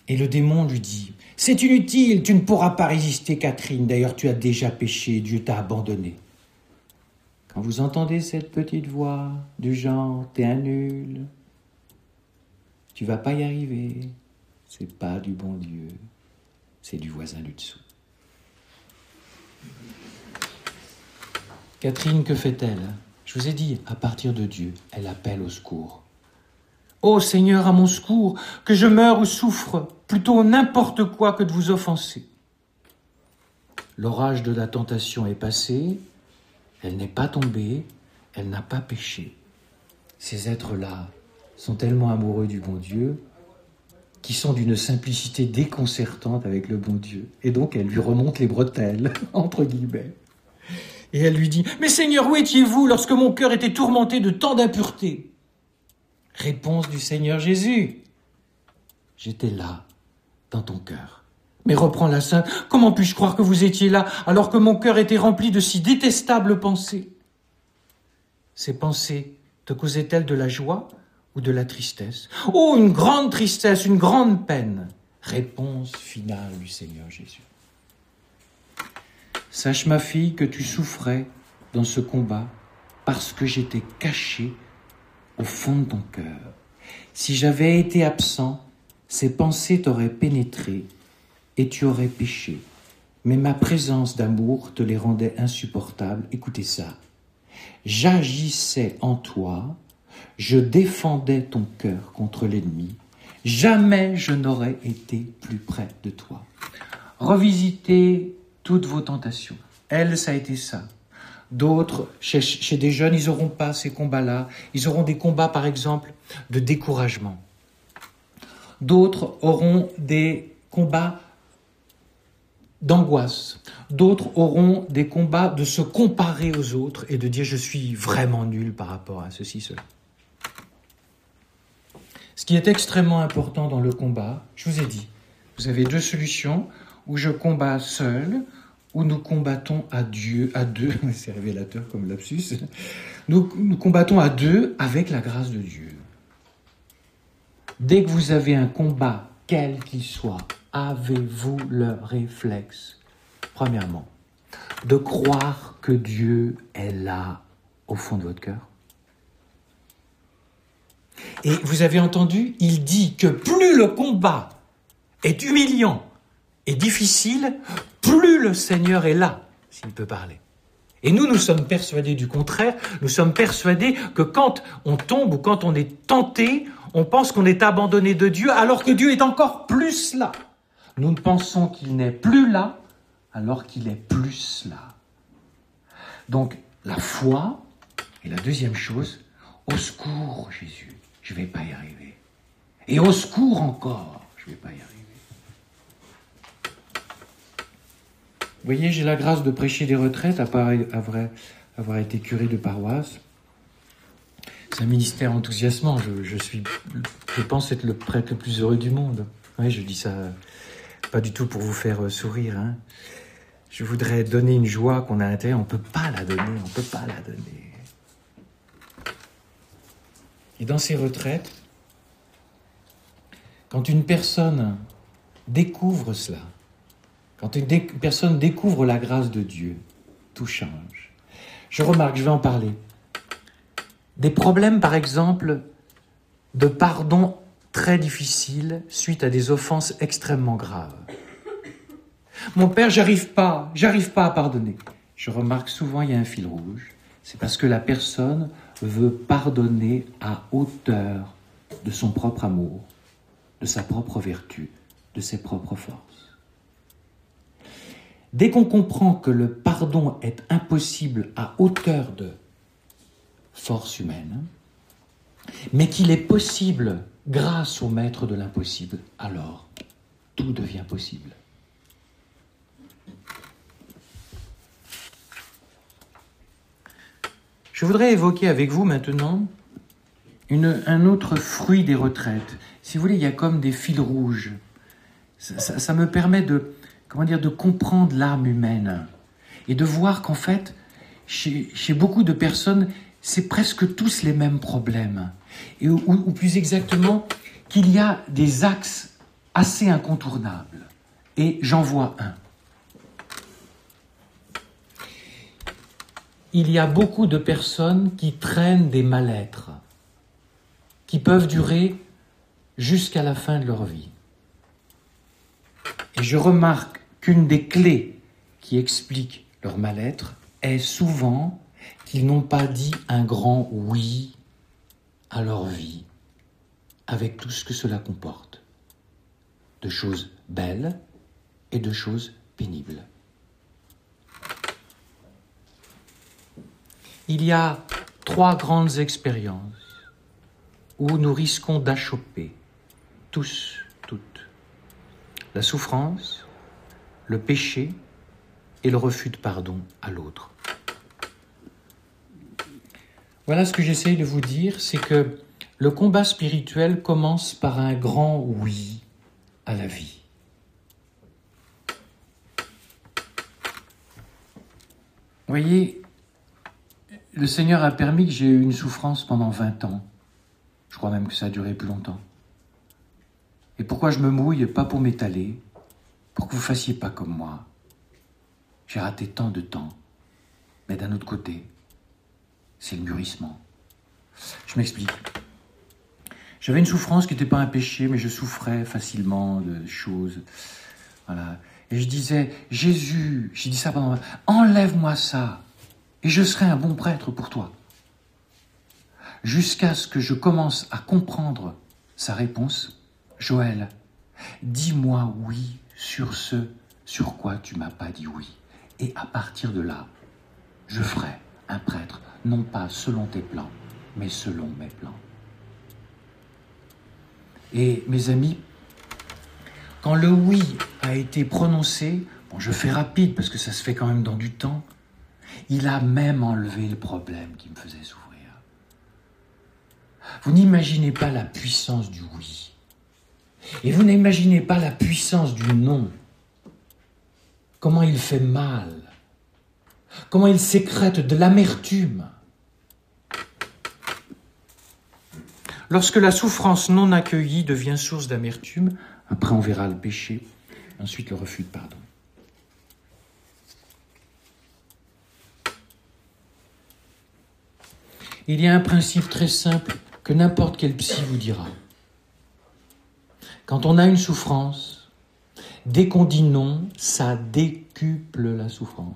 [0.07, 4.27] Et le démon lui dit, C'est inutile, tu ne pourras pas résister, Catherine, d'ailleurs tu
[4.27, 6.15] as déjà péché, Dieu t'a abandonné.
[7.47, 11.21] Quand vous entendez cette petite voix du genre T'es un nul,
[12.93, 14.09] tu vas pas y arriver,
[14.67, 15.87] c'est pas du bon Dieu,
[16.81, 17.79] c'est du voisin du dessous.
[21.79, 22.93] Catherine, que fait-elle?
[23.25, 26.02] Je vous ai dit, à partir de Dieu, elle appelle au secours.
[27.03, 31.51] Ô Seigneur, à mon secours, que je meure ou souffre, plutôt n'importe quoi que de
[31.51, 32.25] vous offenser.
[33.97, 35.99] L'orage de la tentation est passé,
[36.81, 37.85] elle n'est pas tombée,
[38.35, 39.35] elle n'a pas péché.
[40.17, 41.09] Ces êtres-là
[41.57, 43.21] sont tellement amoureux du bon Dieu
[44.21, 47.27] qui sont d'une simplicité déconcertante avec le bon Dieu.
[47.43, 50.13] Et donc elle lui remonte les bretelles, entre guillemets.
[51.11, 54.55] Et elle lui dit, Mais Seigneur, où étiez-vous lorsque mon cœur était tourmenté de tant
[54.55, 55.32] d'impureté
[56.35, 58.01] Réponse du Seigneur Jésus.
[59.17, 59.85] J'étais là,
[60.51, 61.23] dans ton cœur.
[61.65, 64.97] Mais reprends la sainte, comment puis-je croire que vous étiez là alors que mon cœur
[64.97, 67.09] était rempli de si détestables pensées?
[68.55, 70.89] Ces pensées te causaient-elles de la joie
[71.35, 72.29] ou de la tristesse?
[72.53, 74.89] Oh, une grande tristesse, une grande peine.
[75.21, 77.41] Réponse finale du Seigneur Jésus.
[79.49, 81.25] Sache ma fille que tu souffrais
[81.73, 82.47] dans ce combat
[83.05, 84.53] parce que j'étais caché
[85.37, 86.39] au fond de ton cœur.
[87.13, 88.63] Si j'avais été absent,
[89.07, 90.85] ces pensées t'auraient pénétré
[91.57, 92.59] et tu aurais péché.
[93.25, 96.27] Mais ma présence d'amour te les rendait insupportables.
[96.31, 96.97] Écoutez ça.
[97.85, 99.75] J'agissais en toi,
[100.37, 102.95] je défendais ton cœur contre l'ennemi.
[103.45, 106.45] Jamais je n'aurais été plus près de toi.
[107.19, 109.57] Revisitez toutes vos tentations.
[109.89, 110.87] Elle, ça a été ça.
[111.51, 114.47] D'autres, chez, des jeunes, ils n'auront pas ces combats-là.
[114.73, 116.13] Ils auront des combats, par exemple,
[116.49, 117.41] de découragement.
[118.81, 121.19] D'autres auront des combats
[122.81, 123.61] d'angoisse.
[123.89, 128.45] D'autres auront des combats de se comparer aux autres et de dire je suis vraiment
[128.45, 129.81] nul par rapport à ceci, cela.
[132.35, 135.07] Ce qui est extrêmement important dans le combat, je vous ai dit,
[135.57, 136.67] vous avez deux solutions,
[137.07, 138.43] où je combats seul,
[138.93, 142.59] où nous combattons à Dieu, à deux, c'est révélateur comme lapsus,
[143.27, 145.89] nous, nous combattons à deux avec la grâce de Dieu.
[147.79, 152.99] Dès que vous avez un combat, quel qu'il soit, avez-vous le réflexe,
[153.53, 154.07] premièrement,
[154.85, 157.41] de croire que Dieu est là
[157.87, 158.67] au fond de votre cœur?
[161.43, 164.49] Et vous avez entendu, il dit que plus le combat
[165.23, 166.05] est humiliant
[166.65, 167.59] et difficile,
[168.03, 170.39] plus le Seigneur est là, s'il peut parler.
[171.01, 172.75] Et nous, nous sommes persuadés du contraire.
[173.01, 177.45] Nous sommes persuadés que quand on tombe ou quand on est tenté, on pense qu'on
[177.45, 180.31] est abandonné de Dieu alors que Dieu est encore plus là.
[180.97, 182.77] Nous pensons qu'il n'est plus là
[183.33, 184.93] alors qu'il est plus là.
[186.29, 187.61] Donc la foi
[188.23, 189.19] est la deuxième chose.
[189.67, 192.15] Au secours, Jésus, je ne vais pas y arriver.
[192.87, 194.92] Et au secours encore, je ne vais pas y arriver.
[198.63, 200.89] Vous voyez, j'ai la grâce de prêcher des retraites après
[201.77, 203.19] avoir, été curé de paroisse.
[204.71, 205.97] C'est un ministère enthousiasmant.
[205.97, 209.25] Je, pense être le prêtre le plus heureux du monde.
[209.59, 210.13] Oui, je dis ça
[211.11, 212.57] pas du tout pour vous faire sourire.
[212.57, 212.75] Hein.
[213.69, 215.59] Je voudrais donner une joie qu'on a à l'intérieur.
[215.59, 216.41] On ne peut pas la donner.
[216.41, 217.73] On ne peut pas la donner.
[220.61, 221.51] Et dans ces retraites,
[223.67, 224.77] quand une personne
[225.49, 226.39] découvre cela,
[227.43, 227.67] quand une
[227.99, 229.75] personne découvre la grâce de Dieu,
[230.33, 231.11] tout change.
[231.69, 232.71] Je remarque, je vais en parler.
[234.15, 235.59] Des problèmes, par exemple,
[236.53, 237.35] de pardon
[237.73, 240.95] très difficiles suite à des offenses extrêmement graves.
[242.55, 244.77] Mon père, j'arrive pas, j'arrive pas à pardonner.
[245.17, 246.91] Je remarque souvent, il y a un fil rouge.
[247.23, 248.51] C'est parce que la personne
[248.81, 251.33] veut pardonner à hauteur
[251.83, 252.85] de son propre amour,
[253.59, 254.71] de sa propre vertu,
[255.13, 256.12] de ses propres forces.
[258.33, 262.31] Dès qu'on comprend que le pardon est impossible à hauteur de
[263.53, 264.43] force humaine,
[265.71, 269.67] mais qu'il est possible grâce au maître de l'impossible, alors
[270.35, 271.29] tout devient possible.
[277.71, 279.45] Je voudrais évoquer avec vous maintenant
[280.49, 282.57] un autre fruit des retraites.
[282.81, 284.53] Si vous voulez, il y a comme des fils rouges.
[285.37, 286.73] Ça, me permet de,
[287.13, 289.07] comment dire, de comprendre l'âme humaine
[289.69, 290.75] et de voir qu'en fait,
[291.25, 292.89] chez, beaucoup de personnes,
[293.21, 295.31] c'est presque tous les mêmes problèmes.
[295.79, 297.25] Et, ou plus exactement,
[297.69, 299.13] qu'il y a des axes
[299.53, 300.89] assez incontournables.
[301.37, 302.33] Et j'en vois un.
[306.53, 309.71] il y a beaucoup de personnes qui traînent des mal-êtres,
[311.07, 311.95] qui peuvent durer
[312.77, 314.09] jusqu'à la fin de leur vie.
[316.15, 318.19] Et je remarque qu'une des clés
[318.59, 321.57] qui explique leur mal-être est souvent
[322.03, 324.35] qu'ils n'ont pas dit un grand oui
[325.29, 326.03] à leur vie,
[327.07, 328.61] avec tout ce que cela comporte,
[329.81, 330.99] de choses belles
[331.71, 333.03] et de choses pénibles.
[337.29, 337.79] il y a
[338.25, 340.11] trois grandes expériences
[340.99, 342.53] où nous risquons d'achoper,
[343.31, 344.45] tous, toutes.
[345.55, 346.42] La souffrance,
[347.33, 347.91] le péché
[348.83, 350.51] et le refus de pardon à l'autre.
[353.47, 355.39] Voilà ce que j'essaye de vous dire, c'est que
[355.79, 359.01] le combat spirituel commence par un grand oui
[359.65, 360.21] à la vie.
[365.47, 366.03] Voyez,
[367.33, 370.05] le Seigneur a permis que j'ai eu une souffrance pendant 20 ans.
[370.89, 372.19] Je crois même que ça a duré plus longtemps.
[373.79, 375.59] Et pourquoi je me mouille Pas pour m'étaler,
[376.33, 377.65] pour que vous fassiez pas comme moi.
[378.87, 379.89] J'ai raté tant de temps.
[380.89, 381.65] Mais d'un autre côté,
[382.79, 383.59] c'est le mûrissement.
[384.67, 385.11] Je m'explique.
[386.59, 390.41] J'avais une souffrance qui n'était pas un péché, mais je souffrais facilement de choses.
[391.27, 391.59] Voilà.
[391.91, 394.17] Et je disais, Jésus, j'ai dit ça pendant...
[394.47, 395.63] Enlève-moi ça
[396.23, 397.71] et je serai un bon prêtre pour toi.
[399.43, 401.75] Jusqu'à ce que je commence à comprendre
[402.15, 403.01] sa réponse,
[403.39, 403.89] Joël,
[404.61, 406.67] dis-moi oui sur ce
[407.05, 408.55] sur quoi tu m'as pas dit oui.
[408.99, 410.07] Et à partir de là,
[410.87, 413.69] je ferai un prêtre, non pas selon tes plans,
[414.15, 415.17] mais selon mes plans.
[417.73, 418.59] Et mes amis,
[420.01, 420.61] quand le oui
[421.01, 422.25] a été prononcé,
[422.57, 424.83] je fais rapide parce que ça se fait quand même dans du temps,
[425.69, 428.23] il a même enlevé le problème qui me faisait souffrir.
[430.43, 432.72] Vous n'imaginez pas la puissance du oui.
[433.83, 436.09] Et vous n'imaginez pas la puissance du non.
[437.79, 438.93] Comment il fait mal.
[440.29, 442.27] Comment il sécrète de l'amertume.
[445.89, 448.97] Lorsque la souffrance non accueillie devient source d'amertume,
[449.29, 450.43] après on verra le péché,
[450.99, 451.97] ensuite le refus de pardon.
[458.47, 461.67] il y a un principe très simple que n'importe quel psy vous dira.
[463.65, 465.09] Quand on a une souffrance,
[465.85, 469.15] dès qu'on dit non, ça décuple la souffrance.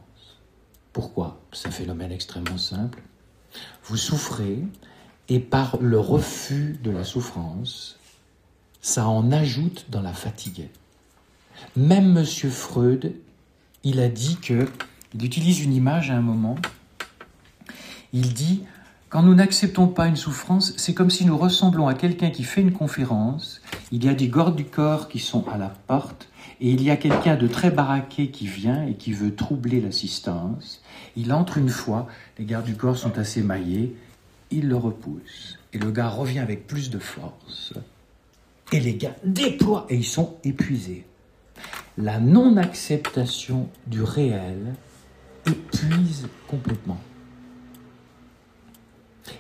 [0.94, 1.42] Pourquoi?
[1.52, 3.02] C'est un phénomène extrêmement simple.
[3.84, 4.64] Vous souffrez
[5.30, 8.00] et par le refus de la souffrance,
[8.82, 10.70] ça en ajoute dans la fatigue.
[11.76, 12.26] Même M.
[12.26, 13.14] Freud,
[13.84, 14.70] il a dit que,
[15.14, 16.56] il utilise une image à un moment,
[18.14, 18.64] il dit,
[19.10, 22.62] quand nous n'acceptons pas une souffrance, c'est comme si nous ressemblons à quelqu'un qui fait
[22.62, 26.72] une conférence, il y a des gardes du corps qui sont à la porte, et
[26.72, 30.82] il y a quelqu'un de très baraqué qui vient et qui veut troubler l'assistance.
[31.16, 33.96] Il entre une fois, les gardes du corps sont assez maillés,
[34.52, 37.74] il le repousse, et le gars revient avec plus de force.
[38.74, 41.06] Et les gars déploient, et ils sont épuisés.
[41.98, 44.76] La non-acceptation du réel
[45.46, 47.00] épuise complètement.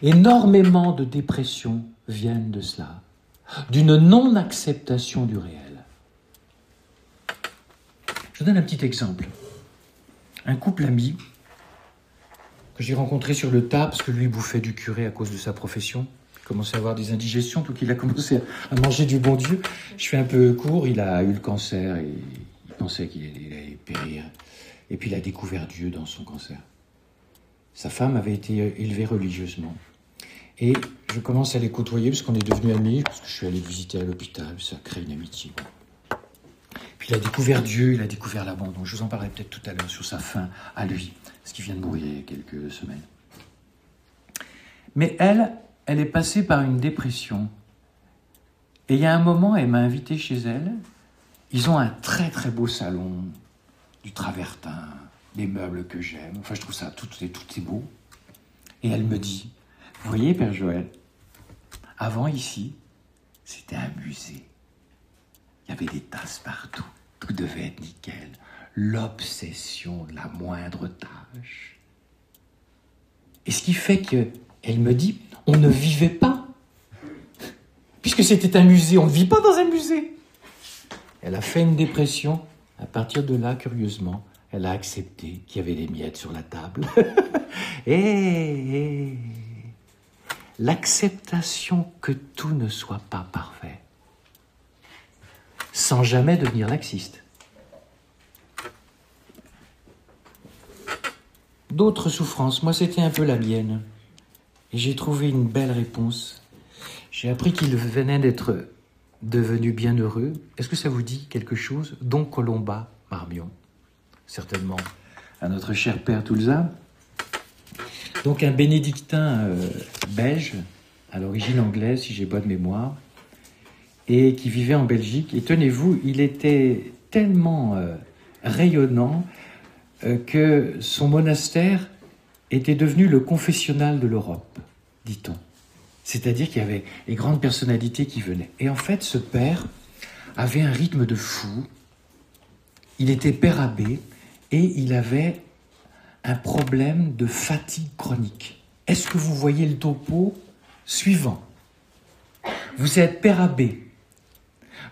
[0.01, 3.01] Énormément de dépressions viennent de cela,
[3.69, 5.83] d'une non-acceptation du réel.
[8.33, 9.25] Je donne un petit exemple.
[10.45, 11.15] Un couple ami
[12.75, 15.37] que j'ai rencontré sur le tas parce que lui bouffait du curé à cause de
[15.37, 16.05] sa profession.
[16.41, 18.39] Il commençait à avoir des indigestions, tout qu'il a commencé
[18.71, 19.61] à manger du bon Dieu.
[19.97, 22.07] Je fais un peu court, il a eu le cancer et
[22.67, 24.23] il pensait qu'il allait périr.
[24.89, 26.57] Et puis il a découvert Dieu dans son cancer.
[27.73, 29.75] Sa femme avait été élevée religieusement.
[30.59, 30.73] Et
[31.13, 33.59] je commence à les côtoyer parce qu'on est devenus amis, parce que je suis allé
[33.59, 35.51] visiter à l'hôpital, ça crée une amitié.
[36.97, 38.83] Puis il a découvert Dieu, il a découvert l'abandon.
[38.83, 41.63] Je vous en parlerai peut-être tout à l'heure sur sa fin à lui, parce qu'il
[41.63, 43.03] vient de mourir il y a quelques semaines.
[44.95, 45.53] Mais elle,
[45.85, 47.49] elle est passée par une dépression.
[48.89, 50.73] Et il y a un moment, elle m'a invité chez elle.
[51.51, 53.25] Ils ont un très très beau salon,
[54.03, 54.87] du travertin,
[55.35, 56.37] des meubles que j'aime.
[56.39, 57.83] Enfin, je trouve ça tout, tout, tout est beau.
[58.81, 59.51] Et elle me dit,
[60.07, 60.87] vous voyez, Père Joël,
[61.97, 62.75] avant ici,
[63.43, 64.45] c'était un musée.
[65.65, 66.85] Il y avait des tasses partout.
[67.19, 68.29] Tout devait être nickel.
[68.73, 71.77] L'obsession de la moindre tâche.
[73.45, 74.27] Et ce qui fait que,
[74.63, 76.47] elle me dit, on ne vivait pas.
[78.01, 80.13] Puisque c'était un musée, on ne vit pas dans un musée.
[81.21, 82.39] Elle a fait une dépression.
[82.79, 86.43] À partir de là, curieusement, elle a accepté qu'il y avait des miettes sur la
[86.43, 86.87] table.
[87.85, 89.17] et
[90.59, 93.79] l'acceptation que tout ne soit pas parfait,
[95.71, 97.23] sans jamais devenir laxiste.
[101.69, 103.81] D'autres souffrances, moi c'était un peu la mienne,
[104.73, 106.41] et j'ai trouvé une belle réponse.
[107.11, 108.67] J'ai appris qu'il venait d'être
[109.21, 110.33] devenu bienheureux.
[110.57, 111.97] Est-ce que ça vous dit quelque chose?
[112.01, 113.49] Don Colomba Marmion,
[114.25, 114.77] certainement
[115.41, 116.71] à notre cher père Toulza.
[118.27, 119.69] Donc un bénédictin euh,
[120.09, 120.55] belge,
[121.13, 122.93] à l'origine anglaise, si j'ai bonne mémoire,
[124.09, 125.33] et qui vivait en Belgique.
[125.33, 127.95] Et tenez-vous, il était tellement euh,
[128.43, 129.25] rayonnant
[130.03, 131.89] euh, que son monastère
[132.51, 134.59] était devenu le confessionnal de l'Europe,
[135.05, 135.37] dit-on.
[136.03, 138.51] C'est-à-dire qu'il y avait les grandes personnalités qui venaient.
[138.59, 139.67] Et en fait, ce père
[140.35, 141.65] avait un rythme de fou.
[142.99, 144.01] Il était père abbé
[144.51, 145.39] et il avait
[146.27, 148.61] un problème de fatigue chronique.
[148.85, 150.35] Est-ce que vous voyez le topo
[150.85, 151.41] suivant?
[152.77, 153.87] Vous êtes père abbé.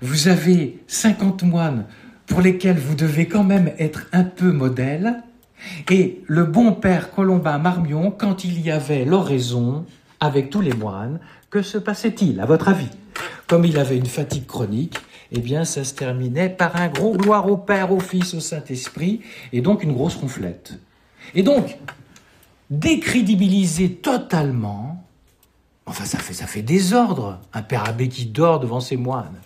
[0.02, 1.86] Vous avez 50 moines
[2.26, 5.24] pour lesquels vous devez quand même être un peu modèle.
[5.92, 9.86] Et le bon père Colombin Marmion, quand il y avait l'oraison
[10.22, 11.20] avec tous les moines,
[11.50, 12.90] que se passait-il, à votre avis?
[13.48, 14.98] Comme il avait une fatigue chronique,
[15.32, 19.22] eh bien, ça se terminait par un gros gloire au Père, au Fils, au Saint-Esprit,
[19.52, 20.80] et donc une grosse ronflette.
[21.34, 21.78] Et donc,
[22.70, 25.06] décrédibiliser totalement,
[25.86, 29.40] enfin ça fait, ça fait désordre, un père abbé qui dort devant ses moines.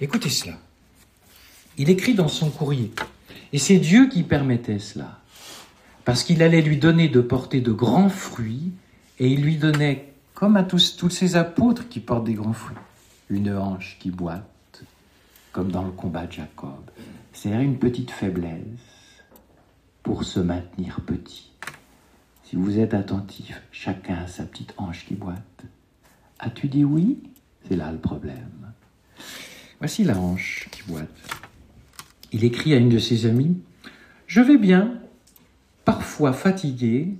[0.00, 0.54] Écoutez cela.
[1.76, 2.90] Il écrit dans son courrier,
[3.52, 5.18] et c'est Dieu qui permettait cela,
[6.04, 8.72] parce qu'il allait lui donner de porter de grands fruits,
[9.20, 12.76] et il lui donnait, comme à tous, tous ces apôtres qui portent des grands fruits,
[13.30, 14.82] une hanche qui boite,
[15.52, 16.90] comme dans le combat de Jacob.
[17.32, 18.87] C'est une petite faiblesse
[20.02, 21.50] pour se maintenir petit.
[22.44, 25.64] Si vous êtes attentif, chacun a sa petite hanche qui boite.
[26.38, 27.18] As-tu dit oui?
[27.68, 28.72] C'est là le problème.
[29.78, 31.08] Voici la hanche qui boite.
[32.32, 33.60] Il écrit à une de ses amies
[34.26, 35.00] Je vais bien,
[35.84, 37.14] parfois fatigué,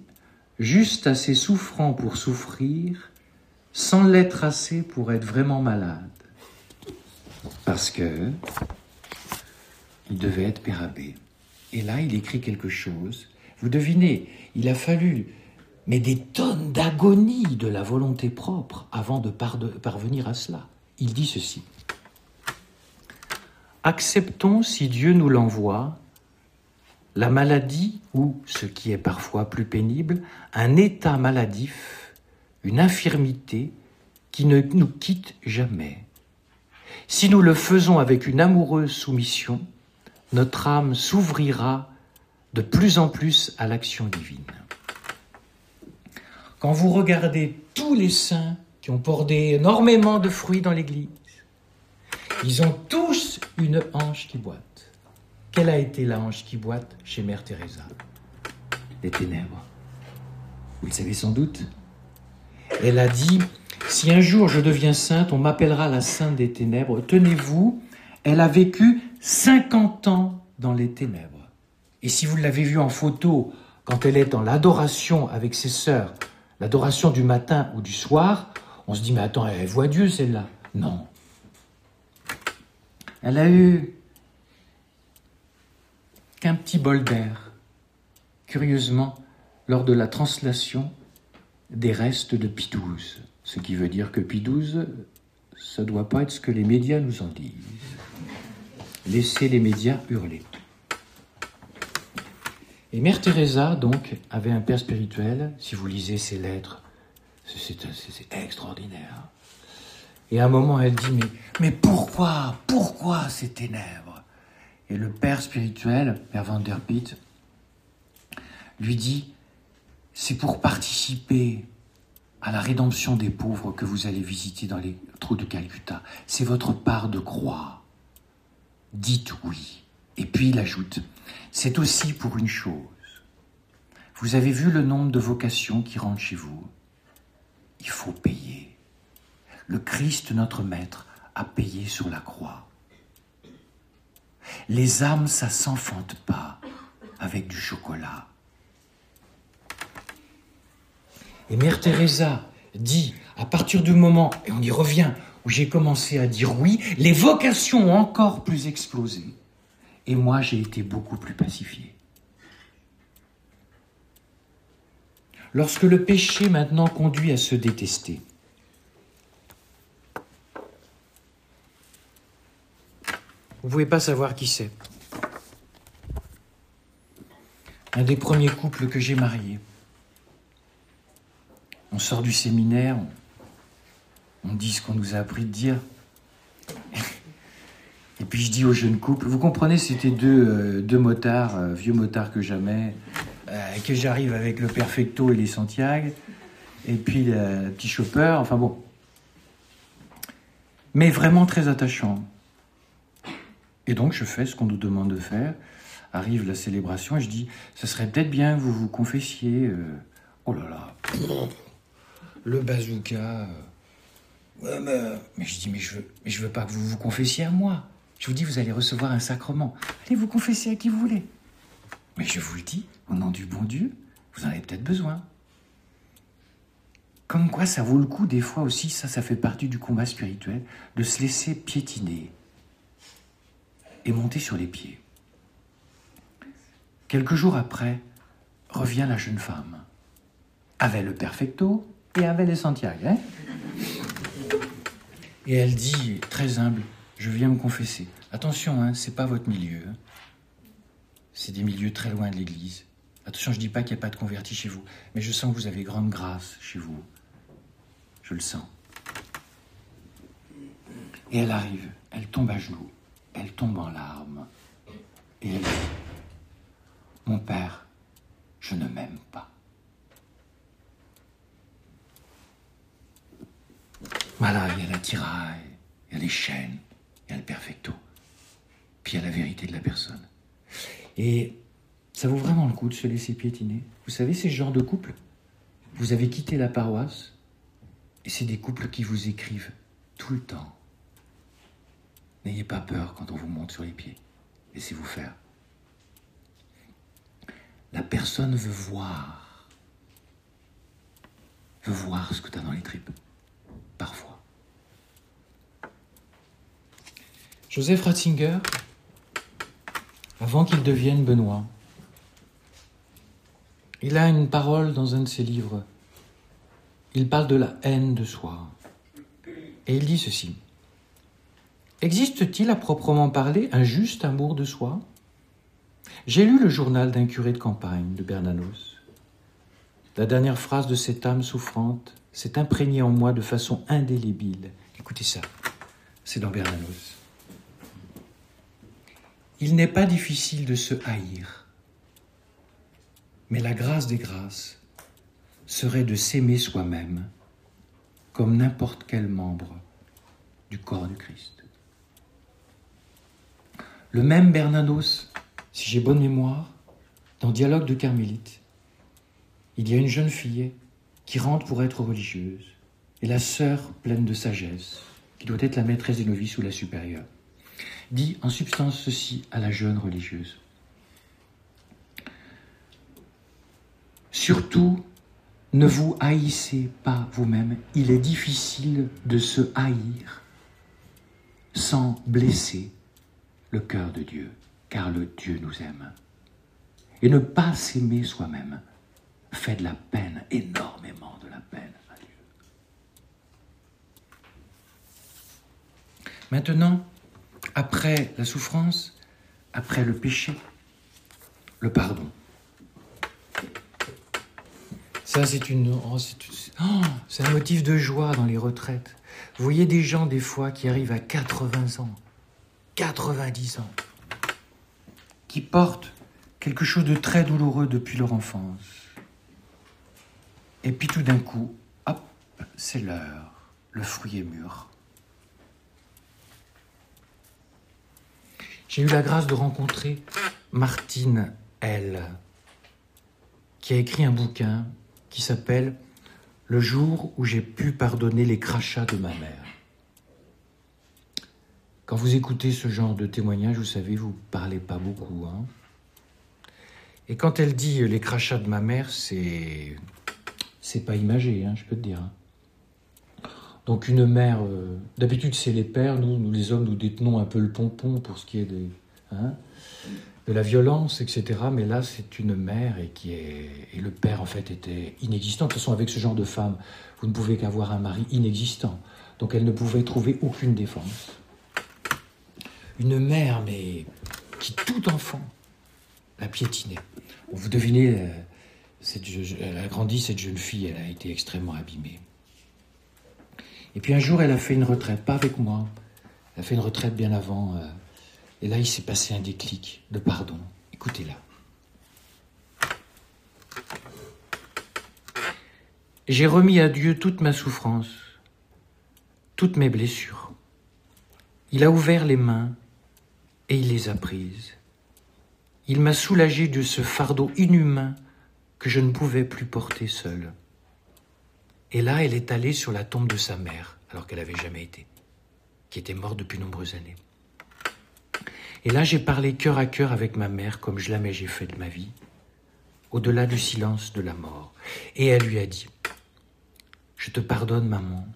[0.58, 3.10] juste assez souffrant pour souffrir,
[3.72, 6.10] sans l'être assez pour être vraiment malade.
[7.64, 8.30] Parce que
[10.10, 11.14] il devait être pérabé.
[11.72, 13.28] Et là, il écrit quelque chose.
[13.60, 15.26] Vous devinez, il a fallu
[15.88, 20.68] mais des tonnes d'agonie de la volonté propre avant de parvenir à cela.
[20.98, 21.62] Il dit ceci.
[23.84, 25.98] Acceptons, si Dieu nous l'envoie,
[27.16, 30.20] la maladie ou, ce qui est parfois plus pénible,
[30.52, 32.12] un état maladif,
[32.64, 33.72] une infirmité
[34.30, 36.04] qui ne nous quitte jamais.
[37.06, 39.62] Si nous le faisons avec une amoureuse soumission,
[40.32, 41.90] notre âme s'ouvrira
[42.54, 44.44] de plus en plus à l'action divine.
[46.58, 51.08] Quand vous regardez tous les saints qui ont porté énormément de fruits dans l'Église,
[52.44, 54.90] ils ont tous une hanche qui boite.
[55.52, 57.82] Quelle a été la hanche qui boite chez Mère Teresa?
[59.02, 59.64] Les ténèbres.
[60.80, 61.64] Vous le savez sans doute.
[62.82, 63.38] Elle a dit,
[63.88, 67.00] si un jour je deviens sainte, on m'appellera la sainte des ténèbres.
[67.00, 67.82] Tenez-vous,
[68.24, 71.48] elle a vécu 50 ans dans les ténèbres.
[72.02, 73.52] Et si vous l'avez vue en photo,
[73.84, 76.14] quand elle est dans l'adoration avec ses sœurs,
[76.60, 78.52] l'adoration du matin ou du soir,
[78.86, 80.46] on se dit, mais attends, elle voit Dieu celle-là.
[80.74, 81.06] Non.
[83.22, 83.94] Elle a eu
[86.40, 87.52] qu'un petit bol d'air,
[88.46, 89.16] curieusement,
[89.66, 90.90] lors de la translation
[91.70, 92.70] des restes de Pie.
[93.42, 94.44] Ce qui veut dire que Pie
[95.56, 97.97] ça ne doit pas être ce que les médias nous en disent.
[99.10, 100.42] Laissez les médias hurler.
[102.92, 105.54] Et Mère Teresa, donc, avait un père spirituel.
[105.58, 106.82] Si vous lisez ses lettres,
[107.46, 109.28] c'est extraordinaire.
[110.30, 111.20] Et à un moment, elle dit,
[111.58, 114.22] mais, pourquoi, pourquoi ces ténèbres?
[114.90, 116.78] Et le père spirituel, Père Van der
[118.80, 119.32] lui dit,
[120.12, 121.64] c'est pour participer
[122.42, 126.02] à la rédemption des pauvres que vous allez visiter dans les trous de Calcutta.
[126.26, 127.77] C'est votre part de croix.
[128.92, 129.84] Dites oui.
[130.16, 131.00] Et puis il ajoute,
[131.52, 132.82] c'est aussi pour une chose.
[134.16, 136.66] Vous avez vu le nombre de vocations qui rentrent chez vous?
[137.80, 138.76] Il faut payer.
[139.68, 142.66] Le Christ, notre Maître, a payé sur la croix.
[144.68, 146.58] Les âmes, ça s'enfante pas
[147.20, 148.26] avec du chocolat.
[151.50, 155.12] Et Mère Teresa dit, à partir du moment, et on y revient,
[155.48, 159.24] où j'ai commencé à dire oui, les vocations ont encore plus explosé.
[160.06, 161.94] Et moi, j'ai été beaucoup plus pacifié.
[165.54, 168.20] Lorsque le péché maintenant conduit à se détester,
[173.62, 174.70] vous ne pouvez pas savoir qui c'est.
[177.94, 179.58] Un des premiers couples que j'ai mariés.
[181.90, 182.98] On sort du séminaire,
[184.44, 185.76] dit ce qu'on nous a appris de dire.
[188.20, 191.92] Et puis je dis au jeune couple, vous comprenez, c'était deux, euh, motards, euh, vieux
[191.92, 192.94] motards que jamais,
[193.48, 196.10] euh, que j'arrive avec le Perfecto et les Santiago,
[196.86, 198.76] et puis le petit chopper, enfin bon.
[200.94, 202.24] Mais vraiment très attachant.
[203.86, 205.54] Et donc je fais ce qu'on nous demande de faire.
[206.12, 209.70] Arrive la célébration et je dis, ça serait peut-être bien que vous vous confessiez.
[210.46, 210.94] Oh là là,
[212.44, 213.46] le bazooka.
[214.62, 217.50] Mais, je dis, mais je veux, mais je veux pas que vous vous confessiez à
[217.50, 217.86] moi.
[218.18, 219.74] Je vous dis, vous allez recevoir un sacrement.
[220.06, 221.24] Allez vous confesser à qui vous voulez.
[222.16, 223.92] Mais je vous le dis, au nom du bon Dieu,
[224.34, 225.22] vous en avez peut-être besoin.
[227.28, 230.06] Comme quoi, ça vaut le coup, des fois aussi, ça, ça fait partie du combat
[230.06, 230.62] spirituel,
[230.96, 232.32] de se laisser piétiner
[234.04, 234.98] et monter sur les pieds.
[237.06, 238.00] Quelques jours après,
[238.70, 239.78] revient la jeune femme,
[240.78, 241.86] avec le perfecto
[242.18, 243.06] et avec les Santiago.
[243.06, 243.16] Hein
[245.48, 246.82] et elle dit, très humble,
[247.16, 248.06] je viens me confesser.
[248.32, 249.82] Attention, hein, c'est pas votre milieu.
[251.32, 252.84] C'est des milieux très loin de l'Église.
[253.24, 254.84] Attention, je dis pas qu'il n'y a pas de convertis chez vous,
[255.14, 257.02] mais je sens que vous avez grande grâce chez vous.
[258.22, 258.64] Je le sens.
[261.32, 262.90] Et elle arrive, elle tombe à genoux,
[263.32, 264.46] elle tombe en larmes.
[265.40, 265.88] Et elle dit,
[267.24, 267.86] mon père,
[268.60, 269.50] je ne m'aime pas.
[274.38, 275.58] Voilà, il y a la tiraille,
[276.10, 276.78] il y a les chaînes,
[277.26, 277.92] il y a le perfecto.
[279.02, 280.20] Puis il y a la vérité de la personne.
[281.16, 281.56] Et
[282.12, 283.82] ça vaut vraiment le coup de se laisser piétiner.
[284.06, 285.14] Vous savez, ces genres de couples,
[285.94, 287.32] vous avez quitté la paroisse,
[288.24, 289.72] et c'est des couples qui vous écrivent
[290.16, 290.76] tout le temps.
[292.44, 294.16] N'ayez pas peur quand on vous monte sur les pieds.
[294.74, 295.34] Laissez-vous faire.
[297.92, 299.66] La personne veut voir.
[301.84, 303.10] Veut voir ce que tu as dans les tripes.
[303.96, 304.27] Parfois.
[307.68, 308.58] Joseph Ratzinger,
[310.40, 311.64] avant qu'il devienne Benoît,
[314.00, 315.84] il a une parole dans un de ses livres.
[317.14, 318.68] Il parle de la haine de soi.
[319.86, 320.56] Et il dit ceci.
[322.00, 325.00] Existe-t-il à proprement parler un juste amour de soi?
[326.26, 328.96] J'ai lu le journal d'un curé de campagne de Bernanos.
[330.16, 334.70] La dernière phrase de cette âme souffrante s'est imprégnée en moi de façon indélébile.
[334.98, 335.40] Écoutez ça,
[336.24, 337.17] c'est dans Bernanos.
[339.60, 341.66] Il n'est pas difficile de se haïr,
[343.50, 344.80] mais la grâce des grâces
[345.66, 347.28] serait de s'aimer soi-même
[348.32, 349.76] comme n'importe quel membre
[350.70, 351.64] du corps du Christ.
[354.12, 355.32] Le même Bernanos,
[355.72, 356.72] si j'ai bonne mémoire,
[357.40, 358.60] dans Dialogue de Carmélite,
[359.76, 360.70] il y a une jeune fille
[361.26, 362.64] qui rentre pour être religieuse,
[363.22, 365.00] et la sœur pleine de sagesse,
[365.40, 367.26] qui doit être la maîtresse des novices ou la supérieure,
[368.10, 370.58] dit en substance ceci à la jeune religieuse.
[374.30, 375.04] Surtout,
[375.72, 377.76] ne vous haïssez pas vous-même.
[377.94, 380.42] Il est difficile de se haïr
[381.74, 382.90] sans blesser
[383.70, 384.50] le cœur de Dieu,
[384.88, 386.12] car le Dieu nous aime.
[387.20, 388.80] Et ne pas s'aimer soi-même
[389.52, 392.28] fait de la peine, énormément de la peine à Dieu.
[396.50, 397.04] Maintenant,
[397.78, 399.14] après la souffrance,
[399.72, 400.52] après le péché,
[401.78, 402.28] le pardon.
[405.24, 406.18] Ça, c'est une, oh,
[406.80, 406.84] oh,
[407.28, 409.14] c'est un motif de joie dans les retraites.
[409.56, 412.10] Vous voyez des gens, des fois, qui arrivent à 80 ans,
[412.96, 413.90] 90 ans,
[415.46, 416.12] qui portent
[416.58, 419.06] quelque chose de très douloureux depuis leur enfance.
[420.82, 421.76] Et puis tout d'un coup,
[422.06, 422.20] hop,
[422.74, 423.52] c'est l'heure,
[423.92, 424.88] le fruit est mûr.
[428.88, 430.22] J'ai eu la grâce de rencontrer
[430.72, 432.22] Martine L.,
[433.80, 434.86] qui a écrit un bouquin
[435.28, 435.94] qui s'appelle
[436.66, 439.64] Le jour où j'ai pu pardonner les crachats de ma mère.
[442.06, 445.44] Quand vous écoutez ce genre de témoignage, vous savez, vous parlez pas beaucoup.
[445.44, 445.66] Hein
[447.28, 449.96] Et quand elle dit les crachats de ma mère, c'est
[450.80, 452.22] c'est pas imagé, hein, je peux te dire.
[453.88, 457.58] Donc une mère, euh, d'habitude c'est les pères, nous, les hommes, nous détenons un peu
[457.58, 458.68] le pompon pour ce qui est
[459.32, 459.54] hein,
[460.46, 461.58] de la violence, etc.
[461.72, 465.64] Mais là c'est une mère et qui est et le père en fait était inexistant.
[465.64, 466.76] De toute façon avec ce genre de femme,
[467.22, 469.00] vous ne pouvez qu'avoir un mari inexistant.
[469.38, 471.30] Donc elle ne pouvait trouver aucune défense
[473.00, 474.04] une mère, mais
[474.60, 475.40] qui tout enfant
[476.40, 476.98] l'a piétinée.
[477.52, 482.20] Vous devinez, euh, elle a grandi, cette jeune fille, elle a été extrêmement abîmée.
[483.98, 485.88] Et puis un jour, elle a fait une retraite, pas avec moi,
[486.54, 487.84] elle a fait une retraite bien avant, euh,
[488.62, 490.60] et là, il s'est passé un déclic de pardon.
[490.92, 491.34] Écoutez-la.
[496.28, 498.06] J'ai remis à Dieu toute ma souffrance,
[499.56, 500.52] toutes mes blessures.
[501.72, 502.76] Il a ouvert les mains
[503.68, 504.74] et il les a prises.
[505.88, 508.14] Il m'a soulagé de ce fardeau inhumain
[508.78, 510.52] que je ne pouvais plus porter seul.
[511.92, 514.82] Et là, elle est allée sur la tombe de sa mère, alors qu'elle n'avait jamais
[514.82, 515.06] été,
[515.88, 517.16] qui était morte depuis nombreuses années.
[518.84, 521.76] Et là, j'ai parlé cœur à cœur avec ma mère, comme jamais j'ai fait de
[521.76, 522.10] ma vie,
[523.10, 524.74] au-delà du silence de la mort.
[525.16, 525.88] Et elle lui a dit,
[527.16, 528.26] Je te pardonne, maman,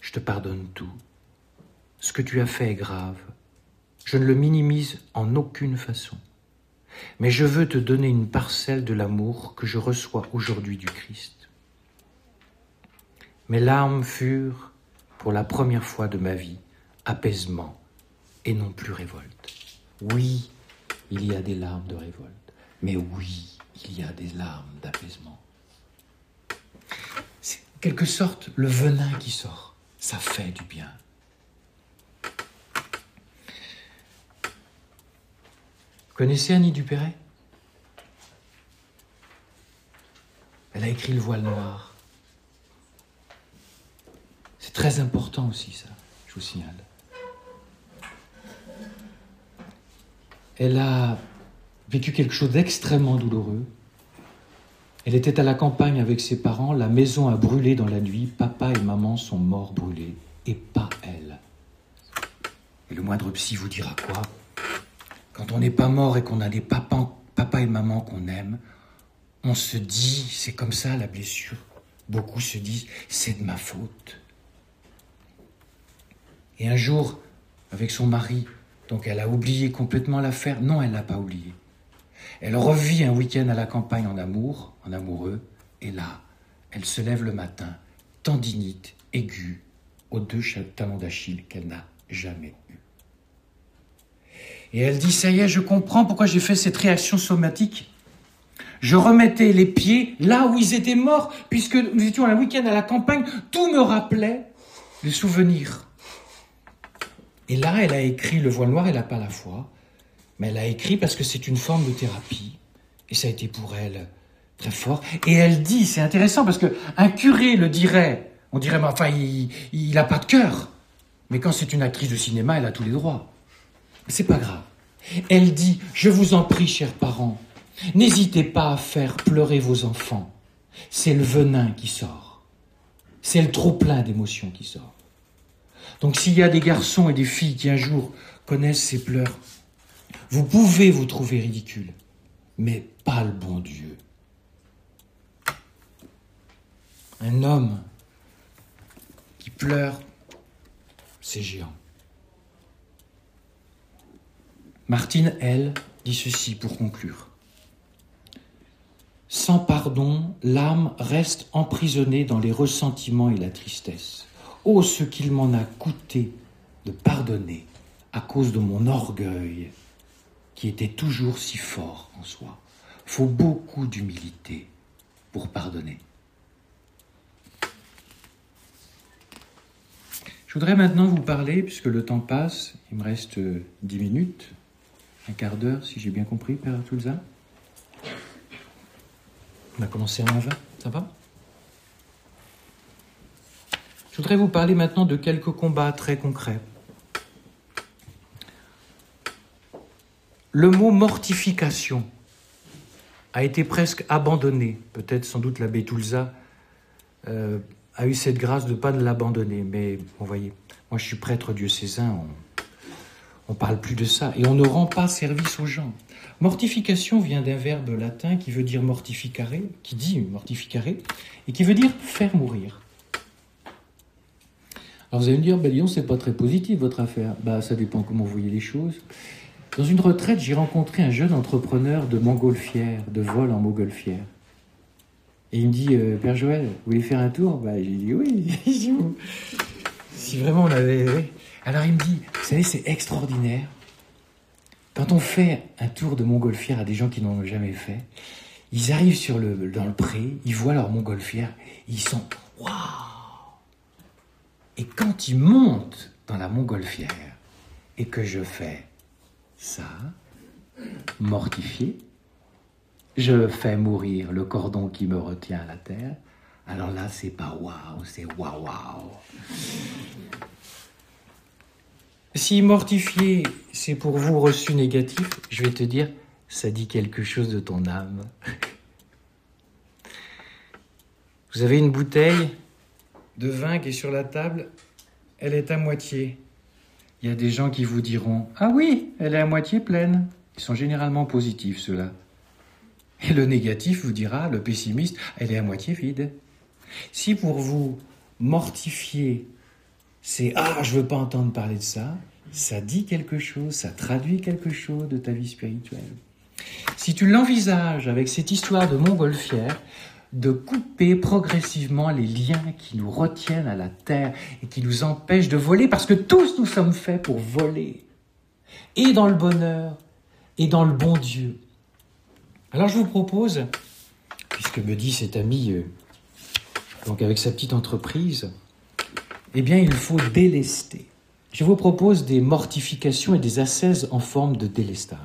[0.00, 0.92] je te pardonne tout.
[1.98, 3.18] Ce que tu as fait est grave,
[4.04, 6.16] je ne le minimise en aucune façon.
[7.18, 11.39] Mais je veux te donner une parcelle de l'amour que je reçois aujourd'hui du Christ.
[13.50, 14.70] Mes larmes furent,
[15.18, 16.58] pour la première fois de ma vie,
[17.04, 17.80] apaisement
[18.44, 19.52] et non plus révolte.
[20.00, 20.52] Oui,
[21.10, 25.36] il y a des larmes de révolte, mais oui, il y a des larmes d'apaisement.
[27.40, 29.74] C'est quelque sorte le venin qui sort.
[29.98, 30.88] Ça fait du bien.
[36.14, 37.16] Connaissez Annie Dupéret?
[40.72, 41.89] Elle a écrit Le voile noir.
[44.70, 45.88] C'est très important aussi, ça,
[46.28, 46.76] je vous signale.
[50.58, 51.18] Elle a
[51.88, 53.66] vécu quelque chose d'extrêmement douloureux.
[55.04, 58.26] Elle était à la campagne avec ses parents, la maison a brûlé dans la nuit,
[58.26, 60.14] papa et maman sont morts brûlés,
[60.46, 61.40] et pas elle.
[62.92, 64.22] Et le moindre psy vous dira quoi?
[65.32, 68.60] Quand on n'est pas mort et qu'on a des papas, papa et maman qu'on aime,
[69.42, 71.58] on se dit, c'est comme ça la blessure.
[72.08, 74.19] Beaucoup se disent, c'est de ma faute.
[76.60, 77.18] Et un jour,
[77.72, 78.44] avec son mari,
[78.88, 80.60] donc elle a oublié complètement l'affaire.
[80.60, 81.54] Non, elle n'a pas oublié.
[82.42, 85.40] Elle revit un week-end à la campagne en amour, en amoureux,
[85.80, 86.20] et là,
[86.70, 87.76] elle se lève le matin,
[88.22, 89.62] tendinite aiguë,
[90.10, 90.42] aux deux
[90.76, 92.74] talons d'Achille qu'elle n'a jamais eu.
[94.72, 97.90] Et elle dit, ça y est, je comprends pourquoi j'ai fait cette réaction somatique.
[98.80, 102.74] Je remettais les pieds là où ils étaient morts, puisque nous étions un week-end à
[102.74, 104.44] la campagne, tout me rappelait
[105.02, 105.89] les souvenirs.
[107.50, 109.68] Et là, elle a écrit Le voile noir, elle n'a pas la foi,
[110.38, 112.58] mais elle a écrit parce que c'est une forme de thérapie.
[113.08, 114.06] Et ça a été pour elle
[114.56, 115.02] très fort.
[115.26, 119.08] Et elle dit, c'est intéressant parce que un curé le dirait, on dirait, mais enfin,
[119.08, 120.70] il n'a pas de cœur.
[121.28, 123.32] Mais quand c'est une actrice de cinéma, elle a tous les droits.
[124.06, 124.62] C'est pas grave.
[125.28, 127.40] Elle dit, je vous en prie, chers parents,
[127.96, 130.32] n'hésitez pas à faire pleurer vos enfants.
[130.88, 132.42] C'est le venin qui sort.
[133.22, 134.94] C'est le trop plein d'émotions qui sort.
[136.00, 138.12] Donc s'il y a des garçons et des filles qui un jour
[138.46, 139.38] connaissent ces pleurs,
[140.30, 141.92] vous pouvez vous trouver ridicule,
[142.56, 143.96] mais pas le bon Dieu.
[147.20, 147.80] Un homme
[149.38, 150.00] qui pleure,
[151.20, 151.72] c'est géant.
[154.88, 155.74] Martine, elle,
[156.04, 157.28] dit ceci pour conclure.
[159.28, 164.26] Sans pardon, l'âme reste emprisonnée dans les ressentiments et la tristesse.
[164.64, 166.32] Oh, ce qu'il m'en a coûté
[166.84, 167.66] de pardonner
[168.12, 169.70] à cause de mon orgueil
[170.54, 172.58] qui était toujours si fort en soi.
[173.06, 174.66] Faut beaucoup d'humilité
[175.32, 175.98] pour pardonner.
[180.46, 183.38] Je voudrais maintenant vous parler, puisque le temps passe, il me reste
[183.82, 184.50] dix minutes,
[185.28, 187.22] un quart d'heure, si j'ai bien compris, Père Tulza.
[189.78, 190.50] On a commencé en 20,
[190.80, 191.08] ça va
[194.09, 196.60] Je voudrais vous parler maintenant de quelques combats très concrets.
[200.52, 202.04] Le mot mortification
[203.32, 204.78] a été presque abandonné.
[204.92, 206.34] Peut-être sans doute l'abbé Tulza
[207.28, 207.60] euh,
[207.94, 209.62] a eu cette grâce de ne pas l'abandonner.
[209.62, 210.52] Mais vous voyez,
[210.90, 212.14] moi je suis prêtre diocésain,
[213.48, 214.34] on ne parle plus de ça.
[214.36, 215.94] Et on ne rend pas service aux gens.
[216.40, 219.48] Mortification vient d'un verbe latin qui veut dire mortificare,
[219.82, 222.82] qui dit mortificare, et qui veut dire faire mourir.
[225.12, 227.34] Alors vous allez me dire, ben, c'est pas très positif votre affaire.
[227.42, 228.94] Bah, ça dépend comment vous voyez les choses.
[229.76, 234.22] Dans une retraite, j'ai rencontré un jeune entrepreneur de montgolfière, de vol en montgolfière.
[235.52, 237.58] Et il me dit, euh, Père Joël, vous voulez faire un tour?
[237.58, 238.46] Bah, J'ai dit oui.
[240.14, 241.06] si vraiment on avait...
[241.64, 243.66] Alors il me dit, vous savez, c'est extraordinaire.
[244.94, 247.98] Quand on fait un tour de montgolfière à des gens qui n'en ont jamais fait,
[248.72, 251.52] ils arrivent sur le, dans le pré, ils voient leur montgolfière,
[251.88, 252.22] ils sont
[252.60, 253.09] waouh
[254.80, 257.36] Et quand ils montent dans la montgolfière
[257.98, 258.86] et que je fais
[259.58, 259.84] ça,
[261.20, 261.98] mortifié,
[263.18, 266.16] je fais mourir le cordon qui me retient à la terre.
[266.66, 269.10] Alors là, c'est pas waouh, c'est waouh waouh.
[272.34, 273.42] Si mortifié,
[273.74, 276.08] c'est pour vous reçu négatif, je vais te dire,
[276.48, 278.22] ça dit quelque chose de ton âme.
[281.52, 282.56] Vous avez une bouteille?
[283.40, 284.68] De vin qui est sur la table,
[285.38, 286.36] elle est à moitié.
[287.22, 290.26] Il y a des gens qui vous diront Ah oui, elle est à moitié pleine.
[290.58, 292.12] Ils sont généralement positifs, ceux-là.
[293.22, 296.30] Et le négatif vous dira, le pessimiste, elle est à moitié vide.
[297.12, 297.98] Si pour vous,
[298.40, 299.48] mortifier,
[300.20, 302.16] c'est Ah, je veux pas entendre parler de ça,
[302.52, 306.00] ça dit quelque chose, ça traduit quelque chose de ta vie spirituelle.
[306.98, 309.80] Si tu l'envisages avec cette histoire de montgolfière,
[310.32, 315.48] de couper progressivement les liens qui nous retiennent à la terre et qui nous empêchent
[315.48, 318.04] de voler, parce que tous nous sommes faits pour voler,
[318.96, 319.96] et dans le bonheur,
[320.58, 321.58] et dans le bon Dieu.
[322.72, 323.64] Alors je vous propose,
[324.48, 325.82] puisque me dit cet ami, euh,
[327.06, 328.52] donc avec sa petite entreprise,
[329.54, 331.06] eh bien il faut délester.
[331.52, 335.18] Je vous propose des mortifications et des ascèses en forme de délestage.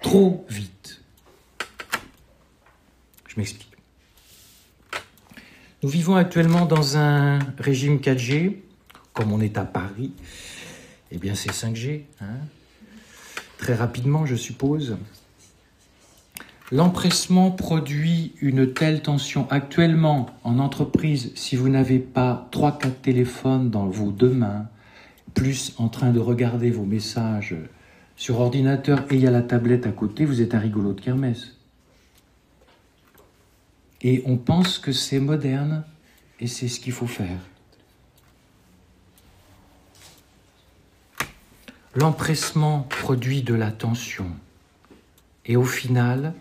[0.00, 0.77] Trop vite
[5.82, 8.56] Nous vivons actuellement dans un régime 4G,
[9.12, 10.12] comme on est à Paris.
[11.10, 12.02] Eh bien, c'est 5G.
[12.20, 12.26] Hein.
[13.58, 14.96] Très rapidement, je suppose.
[16.70, 23.86] L'empressement produit une telle tension actuellement en entreprise si vous n'avez pas 3-4 téléphones dans
[23.86, 24.66] vos deux mains,
[25.34, 27.56] plus en train de regarder vos messages
[28.16, 31.00] sur ordinateur et il y a la tablette à côté, vous êtes un rigolo de
[31.00, 31.57] kermesse.
[34.02, 35.84] Et on pense que c'est moderne
[36.40, 37.38] et c'est ce qu'il faut faire.
[41.94, 44.30] L'empressement produit de la tension.
[45.46, 46.34] Et au final,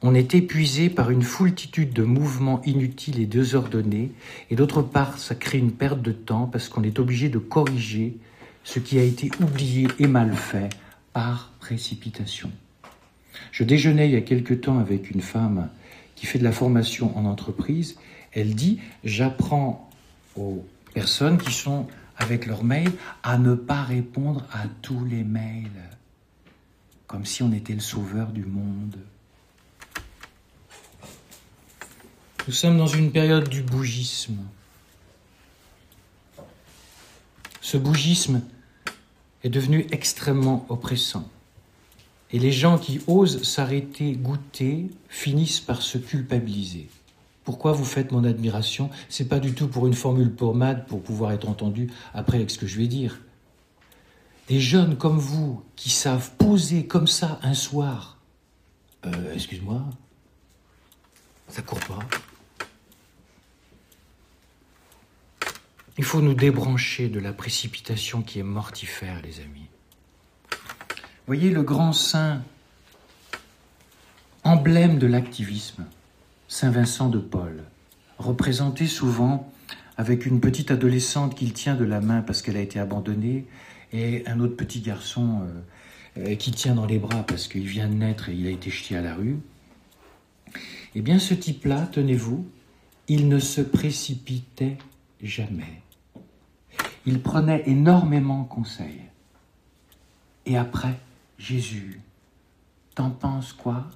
[0.00, 4.12] on est épuisé par une foultitude de mouvements inutiles et désordonnés.
[4.50, 8.16] Et d'autre part, ça crée une perte de temps parce qu'on est obligé de corriger
[8.64, 10.70] ce qui a été oublié et mal fait
[11.12, 12.50] par précipitation.
[13.50, 15.68] Je déjeunais il y a quelque temps avec une femme
[16.22, 17.96] qui fait de la formation en entreprise.
[18.30, 19.90] Elle dit, j'apprends
[20.36, 20.64] aux
[20.94, 22.92] personnes qui sont avec leurs mails
[23.24, 25.82] à ne pas répondre à tous les mails,
[27.08, 28.98] comme si on était le sauveur du monde.
[32.46, 34.38] Nous sommes dans une période du bougisme.
[37.60, 38.42] Ce bougisme
[39.42, 41.28] est devenu extrêmement oppressant.
[42.32, 46.88] Et les gens qui osent s'arrêter, goûter, finissent par se culpabiliser.
[47.44, 48.88] Pourquoi vous faites mon admiration?
[49.08, 52.58] C'est pas du tout pour une formule pommade pour pouvoir être entendu après avec ce
[52.58, 53.20] que je vais dire.
[54.48, 58.18] Des jeunes comme vous qui savent poser comme ça un soir.
[59.04, 59.82] Euh, excuse-moi,
[61.48, 61.98] ça court pas.
[65.98, 69.68] Il faut nous débrancher de la précipitation qui est mortifère, les amis.
[71.28, 72.42] Voyez le grand saint,
[74.42, 75.84] emblème de l'activisme,
[76.48, 77.62] Saint Vincent de Paul,
[78.18, 79.48] représenté souvent
[79.96, 83.46] avec une petite adolescente qu'il tient de la main parce qu'elle a été abandonnée
[83.92, 85.42] et un autre petit garçon
[86.16, 88.50] euh, euh, qui tient dans les bras parce qu'il vient de naître et il a
[88.50, 89.38] été jeté à la rue.
[90.96, 92.50] Eh bien, ce type-là, tenez-vous,
[93.06, 94.76] il ne se précipitait
[95.22, 95.82] jamais.
[97.06, 99.02] Il prenait énormément conseil.
[100.46, 100.98] Et après,
[101.42, 102.00] Jésus,
[102.94, 103.88] t'en penses quoi?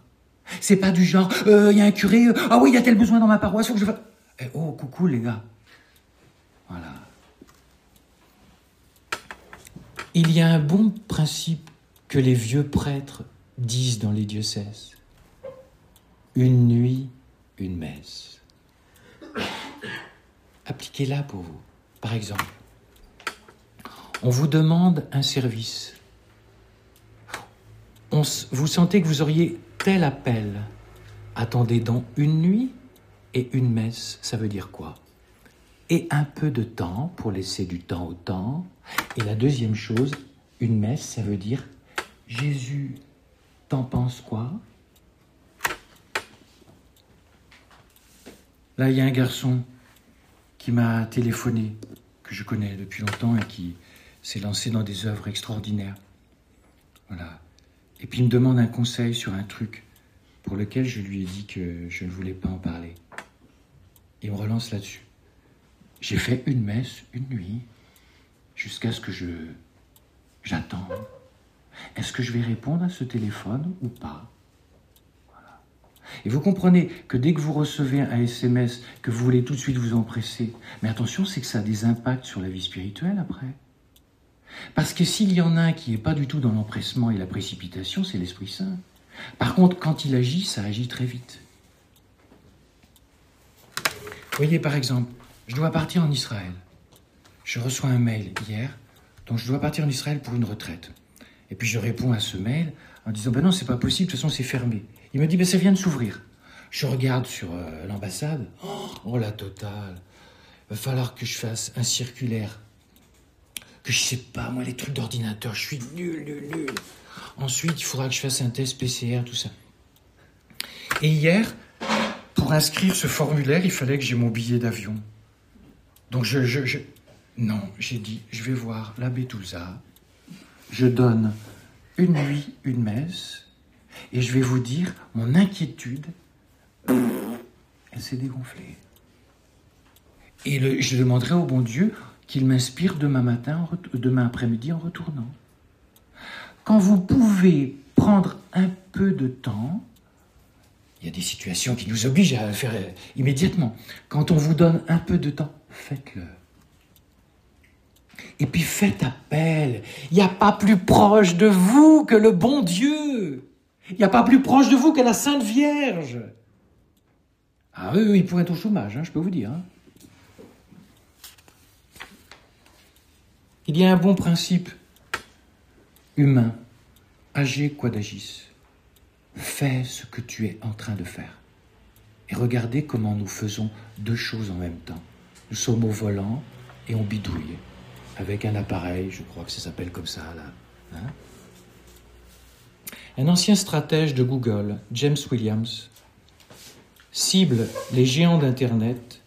[0.61, 2.76] C'est pas du genre, il euh, y a un curé, euh, ah oui, il y
[2.76, 4.01] a tel besoin dans ma paroisse, faut que je fasse.
[4.40, 5.44] Eh, oh, coucou les gars.
[6.68, 6.92] Voilà.
[10.14, 11.70] Il y a un bon principe
[12.09, 13.22] que les vieux prêtres
[13.59, 14.97] disent dans les diocèses.
[16.34, 17.09] Une nuit,
[17.59, 18.40] une messe.
[20.66, 21.61] Appliquez-la pour vous.
[22.01, 22.44] Par exemple,
[24.22, 25.97] on vous demande un service.
[28.53, 30.62] Vous sentez que vous auriez tel appel.
[31.35, 32.72] Attendez donc une nuit
[33.35, 34.95] et une messe, ça veut dire quoi?
[35.91, 38.66] Et un peu de temps pour laisser du temps au temps.
[39.16, 40.11] Et la deuxième chose,
[40.61, 41.66] une messe, ça veut dire
[42.27, 42.97] Jésus,
[43.68, 44.53] t'en penses quoi?
[48.79, 49.62] Là, il y a un garçon
[50.59, 51.77] qui m'a téléphoné,
[52.22, 53.74] que je connais depuis longtemps et qui
[54.22, 55.95] s'est lancé dans des œuvres extraordinaires.
[57.09, 57.41] Voilà.
[58.01, 59.84] Et puis il me demande un conseil sur un truc
[60.42, 62.94] pour lequel je lui ai dit que je ne voulais pas en parler.
[64.22, 65.03] Il me relance là-dessus.
[66.01, 67.61] J'ai fait une messe, une nuit,
[68.55, 69.26] jusqu'à ce que je...
[70.42, 70.88] J'attends.
[71.97, 74.30] Est-ce que je vais répondre à ce téléphone ou pas?
[76.24, 79.59] Et vous comprenez que dès que vous recevez un SMS, que vous voulez tout de
[79.59, 83.18] suite vous empresser, mais attention, c'est que ça a des impacts sur la vie spirituelle
[83.18, 83.49] après.
[84.75, 87.17] Parce que s'il y en a un qui n'est pas du tout dans l'empressement et
[87.17, 88.79] la précipitation, c'est l'Esprit Saint.
[89.39, 91.41] Par contre, quand il agit, ça agit très vite.
[94.37, 95.11] Voyez, par exemple,
[95.47, 96.53] je dois partir en Israël.
[97.45, 98.77] Je reçois un mail hier,
[99.27, 100.91] donc je dois partir en Israël pour une retraite.
[101.51, 102.73] Et puis je réponds à ce mail
[103.07, 104.85] en disant Ben non, c'est pas possible, de toute façon c'est fermé.
[105.15, 106.23] Il me dit Ben ça vient de s'ouvrir.
[106.71, 108.47] Je regarde sur euh, l'ambassade.
[109.05, 109.95] Oh, la totale.
[110.69, 112.61] Va falloir que je fasse un circulaire
[113.87, 116.70] que je sais pas, moi, les trucs d'ordinateur, je suis nul, nul, nul.
[117.37, 119.49] Ensuite, il faudra que je fasse un test PCR, tout ça.
[121.03, 121.55] Et hier,
[122.34, 124.97] pour inscrire ce formulaire, il fallait que j'ai mon billet d'avion.
[126.11, 126.78] Donc je, je,
[127.39, 129.80] Non, j'ai dit, je vais voir l'abbé Touza,
[130.72, 131.32] je donne
[131.97, 133.47] une nuit, une messe,
[134.12, 136.07] et je vais vous dire, mon inquiétude,
[136.89, 138.76] elle s'est dégonflée.
[140.45, 141.95] Et je demanderai au bon Dieu
[142.27, 145.29] qu'il m'inspire demain matin, demain après-midi en retournant.
[146.64, 149.85] Quand vous pouvez prendre un peu de temps,
[151.01, 152.72] il y a des situations qui nous obligent à le faire
[153.16, 153.77] immédiatement.
[154.09, 156.24] Quand on vous donne un peu de temps, faites-le.
[158.41, 159.83] Et puis faites appel.
[160.11, 163.49] Il n'y a pas plus proche de vous que le bon Dieu.
[163.91, 166.18] Il n'y a pas plus proche de vous que la Sainte Vierge.
[167.74, 169.51] Ah oui, oui il pourrait être au chômage, hein, je peux vous dire.
[169.51, 169.62] Hein.
[173.69, 174.71] Il y a un bon principe
[176.17, 176.55] humain,
[177.35, 178.45] agé quadagis.
[179.35, 181.41] Fais ce que tu es en train de faire.
[182.29, 185.03] Et regardez comment nous faisons deux choses en même temps.
[185.51, 186.45] Nous sommes au volant
[186.89, 187.59] et on bidouille
[188.19, 190.53] avec un appareil, je crois que ça s'appelle comme ça là.
[190.95, 191.11] Hein.
[193.19, 195.91] un ancien stratège de Google, James Williams,
[197.11, 199.23] cible les géants d'Internet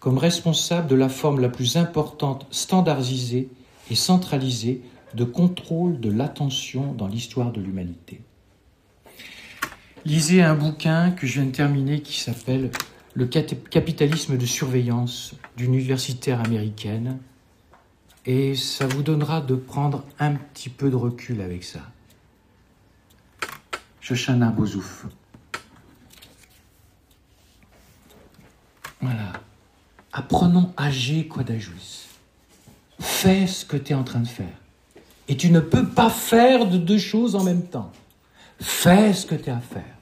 [0.00, 3.48] comme responsable de la forme la plus importante standardisée
[3.90, 4.82] et centralisé
[5.14, 8.20] de contrôle de l'attention dans l'histoire de l'humanité.
[10.04, 12.70] Lisez un bouquin que je viens de terminer qui s'appelle
[13.14, 17.18] Le capitalisme de surveillance d'une universitaire américaine
[18.24, 21.80] et ça vous donnera de prendre un petit peu de recul avec ça.
[24.00, 25.06] Shoshana Bozouf.
[29.00, 29.32] Voilà.
[30.12, 32.09] Apprenons à d'ajouis.
[33.00, 34.46] Fais ce que tu es en train de faire.
[35.28, 37.92] Et tu ne peux pas faire de deux choses en même temps.
[38.60, 39.96] Fais ce que tu as à faire.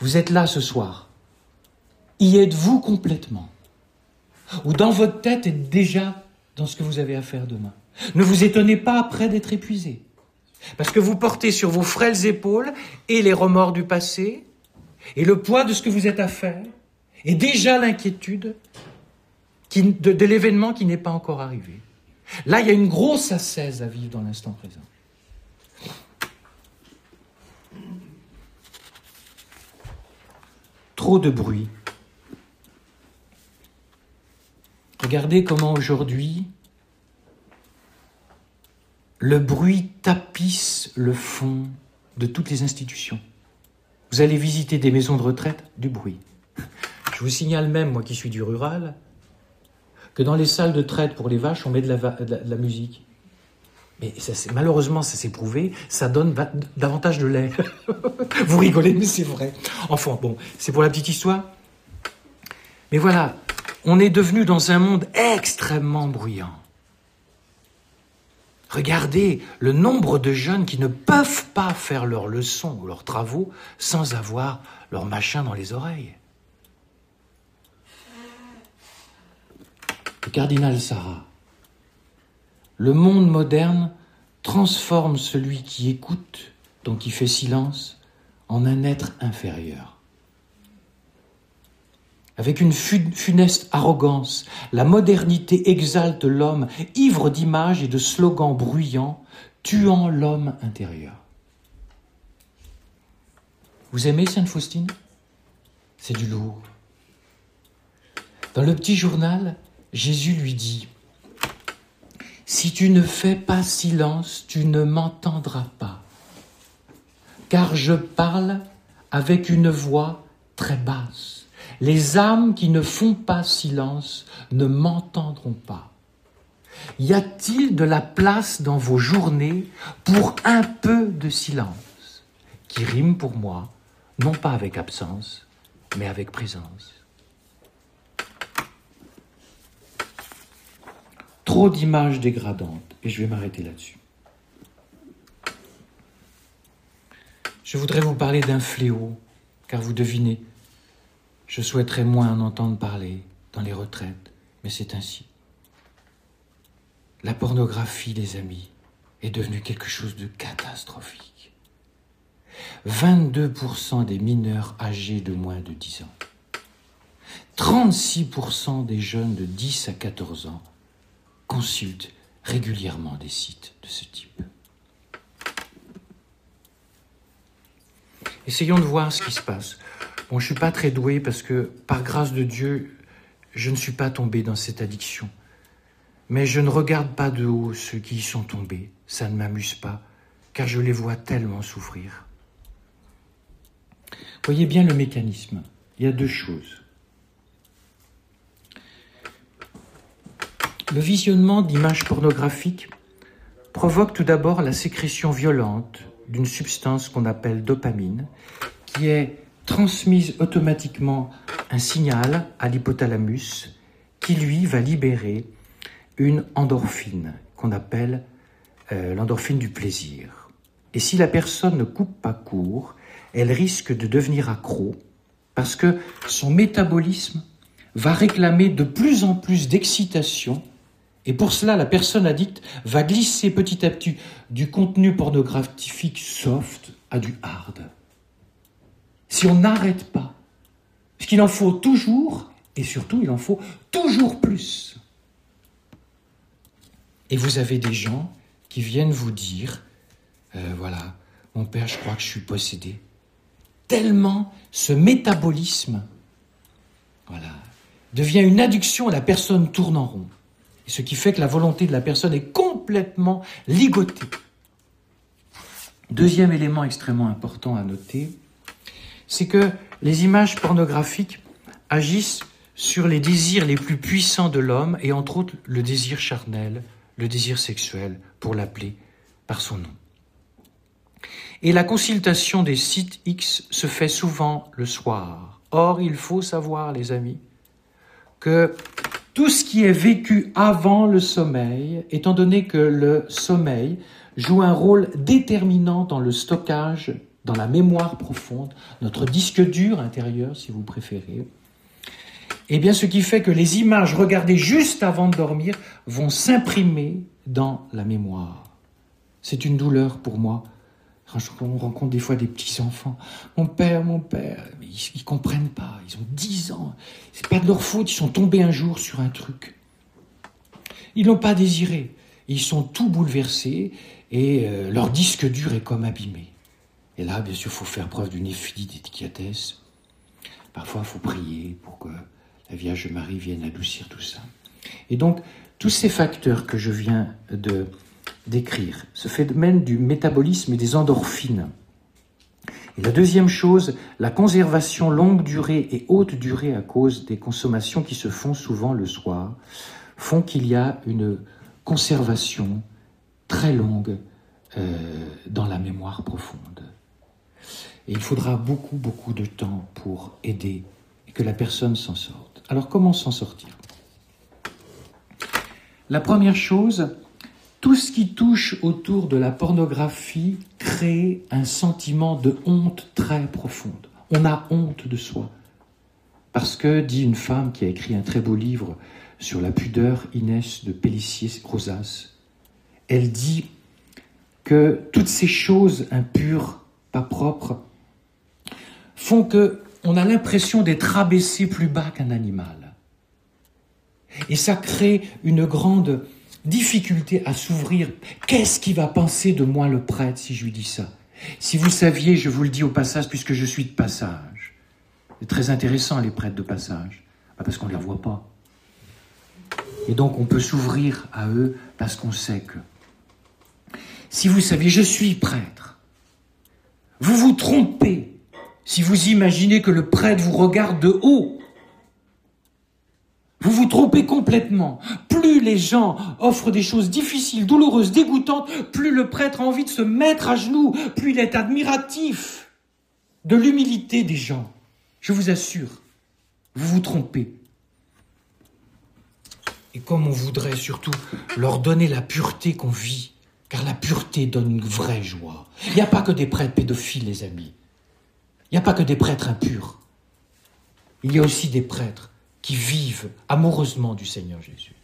[0.00, 1.08] Vous êtes là ce soir.
[2.18, 3.48] Y êtes-vous complètement?
[4.64, 6.24] Ou dans votre tête est déjà
[6.56, 7.72] dans ce que vous avez à faire demain?
[8.14, 10.02] Ne vous étonnez pas après d'être épuisé.
[10.76, 12.72] Parce que vous portez sur vos frêles épaules
[13.08, 14.44] et les remords du passé,
[15.16, 16.62] et le poids de ce que vous êtes à faire,
[17.24, 18.56] et déjà l'inquiétude
[19.82, 21.80] de, de l'événement qui n'est pas encore arrivé.
[22.46, 24.80] Là, il y a une grosse assaise à vivre dans l'instant présent.
[30.96, 31.68] Trop de bruit.
[35.02, 36.46] Regardez comment aujourd'hui
[39.18, 41.68] le bruit tapisse le fond
[42.16, 43.20] de toutes les institutions.
[44.10, 46.18] Vous allez visiter des maisons de retraite, du bruit.
[47.14, 48.94] Je vous signale même, moi qui suis du rural,
[50.14, 53.04] que dans les salles de traite pour les vaches, on met de la, musique.
[54.00, 54.12] Mais
[54.52, 56.34] malheureusement, ça s'est prouvé, ça donne
[56.76, 57.50] davantage de lait.
[58.46, 59.52] Vous rigolez, mais c'est vrai.
[59.88, 61.42] Enfin, bon, c'est pour la petite histoire.
[62.92, 63.34] Mais voilà,
[63.84, 66.52] on est devenu dans un monde extrêmement bruyant.
[68.70, 73.52] Regardez le nombre de jeunes qui ne peuvent pas faire leurs leçons ou leurs travaux
[73.78, 76.14] sans avoir leur machin dans les oreilles.
[80.34, 81.24] Cardinal Sarah.
[82.76, 83.92] Le monde moderne
[84.42, 86.50] transforme celui qui écoute,
[86.82, 88.00] donc qui fait silence,
[88.48, 89.96] en un être inférieur.
[92.36, 96.66] Avec une funeste arrogance, la modernité exalte l'homme,
[96.96, 99.22] ivre d'images et de slogans bruyants,
[99.62, 101.14] tuant l'homme intérieur.
[103.92, 104.88] Vous aimez Sainte Faustine?
[105.96, 106.60] C'est du lourd.
[108.54, 109.56] Dans le petit journal,
[109.94, 110.88] Jésus lui dit,
[112.46, 116.02] Si tu ne fais pas silence, tu ne m'entendras pas,
[117.48, 118.60] car je parle
[119.12, 120.26] avec une voix
[120.56, 121.46] très basse.
[121.80, 125.92] Les âmes qui ne font pas silence ne m'entendront pas.
[126.98, 129.64] Y a-t-il de la place dans vos journées
[130.02, 132.24] pour un peu de silence,
[132.66, 133.72] qui rime pour moi,
[134.18, 135.46] non pas avec absence,
[135.96, 136.93] mais avec présence?
[141.54, 143.96] Trop d'images dégradantes, et je vais m'arrêter là-dessus.
[147.62, 149.16] Je voudrais vous parler d'un fléau,
[149.68, 150.42] car vous devinez,
[151.46, 154.32] je souhaiterais moins en entendre parler dans les retraites,
[154.64, 155.26] mais c'est ainsi.
[157.22, 158.68] La pornographie, les amis,
[159.22, 161.52] est devenue quelque chose de catastrophique.
[162.88, 166.14] 22% des mineurs âgés de moins de 10 ans.
[167.56, 170.60] 36% des jeunes de 10 à 14 ans
[171.46, 174.42] consulte régulièrement des sites de ce type.
[178.46, 179.78] Essayons de voir ce qui se passe.
[180.30, 182.96] Bon, je ne suis pas très doué parce que, par grâce de Dieu,
[183.54, 185.30] je ne suis pas tombé dans cette addiction.
[186.28, 188.90] Mais je ne regarde pas de haut ceux qui y sont tombés.
[189.06, 190.02] Ça ne m'amuse pas,
[190.52, 192.26] car je les vois tellement souffrir.
[194.44, 195.62] Voyez bien le mécanisme.
[195.98, 196.83] Il y a deux choses.
[200.92, 202.88] Le visionnement d'images pornographiques
[203.72, 208.26] provoque tout d'abord la sécrétion violente d'une substance qu'on appelle dopamine,
[208.84, 211.30] qui est transmise automatiquement
[211.70, 213.80] un signal à l'hypothalamus
[214.20, 215.46] qui lui va libérer
[216.18, 218.22] une endorphine qu'on appelle
[218.92, 220.50] euh, l'endorphine du plaisir.
[220.92, 222.94] Et si la personne ne coupe pas court,
[223.32, 224.94] elle risque de devenir accro
[225.54, 227.42] parce que son métabolisme
[227.94, 230.62] va réclamer de plus en plus d'excitation
[231.26, 234.16] et pour cela, la personne addicte va glisser petit à petit
[234.50, 237.80] du contenu pornographique soft à du hard.
[239.28, 240.34] Si on n'arrête pas,
[241.18, 243.58] parce qu'il en faut toujours, et surtout il en faut
[243.90, 244.96] toujours plus.
[247.30, 248.30] Et vous avez des gens
[248.68, 249.82] qui viennent vous dire,
[250.54, 251.14] euh, voilà,
[251.54, 253.00] mon père, je crois que je suis possédé.
[253.88, 256.02] Tellement ce métabolisme,
[258.12, 260.26] devient une addiction et la personne tourne en rond.
[260.86, 264.26] Ce qui fait que la volonté de la personne est complètement ligotée.
[266.10, 268.30] Deuxième élément extrêmement important à noter,
[269.26, 269.70] c'est que
[270.02, 271.40] les images pornographiques
[271.88, 272.40] agissent
[272.74, 276.82] sur les désirs les plus puissants de l'homme et entre autres le désir charnel,
[277.16, 278.96] le désir sexuel, pour l'appeler
[279.46, 279.90] par son nom.
[281.62, 285.60] Et la consultation des sites X se fait souvent le soir.
[285.70, 287.38] Or, il faut savoir, les amis,
[288.38, 288.74] que
[289.34, 293.98] tout ce qui est vécu avant le sommeil, étant donné que le sommeil
[294.36, 297.12] joue un rôle déterminant dans le stockage,
[297.44, 298.72] dans la mémoire profonde,
[299.02, 301.46] notre disque dur intérieur, si vous préférez,
[302.70, 307.20] eh bien, ce qui fait que les images regardées juste avant de dormir vont s'imprimer
[307.46, 308.64] dans la mémoire.
[309.42, 310.64] C'est une douleur pour moi.
[311.60, 313.18] On rencontre des fois des petits enfants.
[313.56, 316.00] Mon père, mon père, ils, ne comprennent pas.
[316.08, 316.94] Ils ont 10 ans.
[317.32, 318.10] C'est pas de leur faute.
[318.10, 319.74] Ils sont tombés un jour sur un truc.
[321.16, 322.14] Ils l'ont pas désiré.
[322.46, 323.92] Ils sont tout bouleversés
[324.30, 326.52] et euh, leur disque dur est comme abîmé.
[327.16, 329.80] Et là, bien sûr, il faut faire preuve d'une délicatesse.
[330.72, 332.08] Parfois, il faut prier pour que
[332.70, 334.40] la Vierge Marie vienne adoucir tout ça.
[335.10, 335.40] Et donc,
[335.78, 337.86] tous ces facteurs que je viens de
[338.46, 341.68] décrire, ce phénomène du métabolisme et des endorphines.
[342.96, 348.02] Et la deuxième chose, la conservation longue durée et haute durée à cause des consommations
[348.02, 349.54] qui se font souvent le soir,
[350.16, 351.38] font qu'il y a une
[351.84, 352.82] conservation
[353.48, 354.16] très longue
[354.76, 356.82] euh, dans la mémoire profonde.
[358.06, 360.84] Et il faudra beaucoup, beaucoup de temps pour aider
[361.26, 362.62] et que la personne s'en sorte.
[362.68, 363.70] Alors comment s'en sortir?
[366.10, 367.16] La première chose,
[367.84, 374.06] tout ce qui touche autour de la pornographie crée un sentiment de honte très profonde.
[374.30, 375.50] On a honte de soi.
[376.54, 378.96] Parce que, dit une femme qui a écrit un très beau livre
[379.38, 382.30] sur la pudeur, Inès de Pellissier-Rosas,
[383.08, 383.66] elle dit
[384.64, 386.80] que toutes ces choses impures,
[387.12, 387.82] pas propres,
[389.14, 392.94] font que on a l'impression d'être abaissé plus bas qu'un animal.
[394.48, 396.24] Et ça crée une grande
[396.64, 398.10] difficulté à s'ouvrir.
[398.46, 401.10] Qu'est-ce qui va penser de moi le prêtre si je lui dis ça?
[401.58, 404.74] Si vous saviez, je vous le dis au passage, puisque je suis de passage.
[405.40, 407.24] C'est très intéressant les prêtres de passage,
[407.56, 408.48] parce qu'on ne les revoit pas.
[410.08, 412.78] Et donc on peut s'ouvrir à eux parce qu'on sait que.
[414.30, 415.98] Si vous saviez, je suis prêtre.
[417.20, 418.34] Vous vous trompez
[418.84, 421.53] si vous imaginez que le prêtre vous regarde de haut.
[423.94, 424.98] Trompez complètement.
[425.28, 429.88] Plus les gens offrent des choses difficiles, douloureuses, dégoûtantes, plus le prêtre a envie de
[429.88, 432.72] se mettre à genoux, plus il est admiratif
[433.44, 434.68] de l'humilité des gens.
[435.20, 436.02] Je vous assure,
[436.74, 437.54] vous vous trompez.
[439.94, 441.12] Et comme on voudrait surtout
[441.56, 443.30] leur donner la pureté qu'on vit,
[443.68, 445.68] car la pureté donne une vraie joie.
[445.86, 447.72] Il n'y a pas que des prêtres pédophiles, les amis.
[448.72, 450.00] Il n'y a pas que des prêtres impurs.
[451.22, 452.32] Il y a aussi des prêtres
[452.64, 454.94] qui vivent amoureusement du Seigneur Jésus.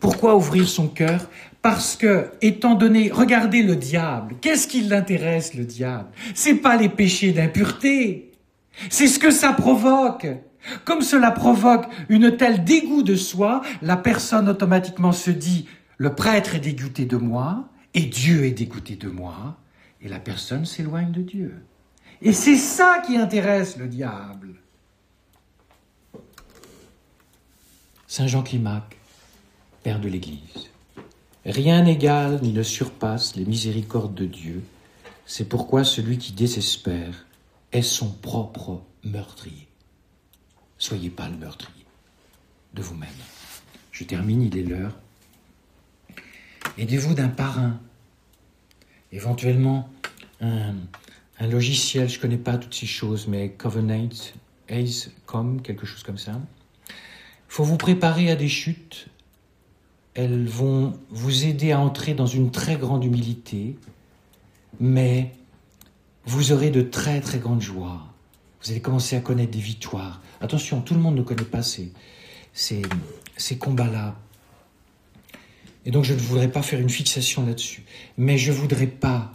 [0.00, 1.28] Pourquoi ouvrir son cœur?
[1.60, 4.36] Parce que, étant donné, regardez le diable.
[4.40, 6.08] Qu'est-ce qui l'intéresse, le diable?
[6.34, 8.32] C'est pas les péchés d'impureté.
[8.88, 10.26] C'est ce que ça provoque.
[10.86, 15.68] Comme cela provoque une telle dégoût de soi, la personne automatiquement se dit,
[15.98, 19.58] le prêtre est dégoûté de moi, et Dieu est dégoûté de moi,
[20.00, 21.54] et la personne s'éloigne de Dieu.
[22.24, 24.54] Et c'est ça qui intéresse le diable.
[28.06, 28.96] Saint Jean Climac,
[29.82, 30.70] Père de l'Église.
[31.44, 34.62] Rien n'égale ni ne surpasse les miséricordes de Dieu.
[35.26, 37.26] C'est pourquoi celui qui désespère
[37.72, 39.66] est son propre meurtrier.
[40.78, 41.86] Soyez pas le meurtrier
[42.74, 43.08] de vous-même.
[43.90, 44.96] Je termine, il est l'heure.
[46.78, 47.80] Aidez-vous d'un parrain,
[49.10, 49.88] éventuellement
[50.40, 50.74] un,
[51.38, 54.08] un logiciel, je ne connais pas toutes ces choses, mais Covenant,
[54.68, 56.40] Ace, Com, quelque chose comme ça.
[56.88, 59.08] Il faut vous préparer à des chutes.
[60.14, 63.76] Elles vont vous aider à entrer dans une très grande humilité,
[64.78, 65.32] mais
[66.24, 68.06] vous aurez de très très grandes joies.
[68.62, 70.20] Vous allez commencer à connaître des victoires.
[70.40, 71.92] Attention, tout le monde ne connaît pas ces,
[72.52, 72.82] ces,
[73.36, 74.16] ces combats-là.
[75.84, 77.84] Et donc je ne voudrais pas faire une fixation là-dessus.
[78.16, 79.32] Mais je ne voudrais pas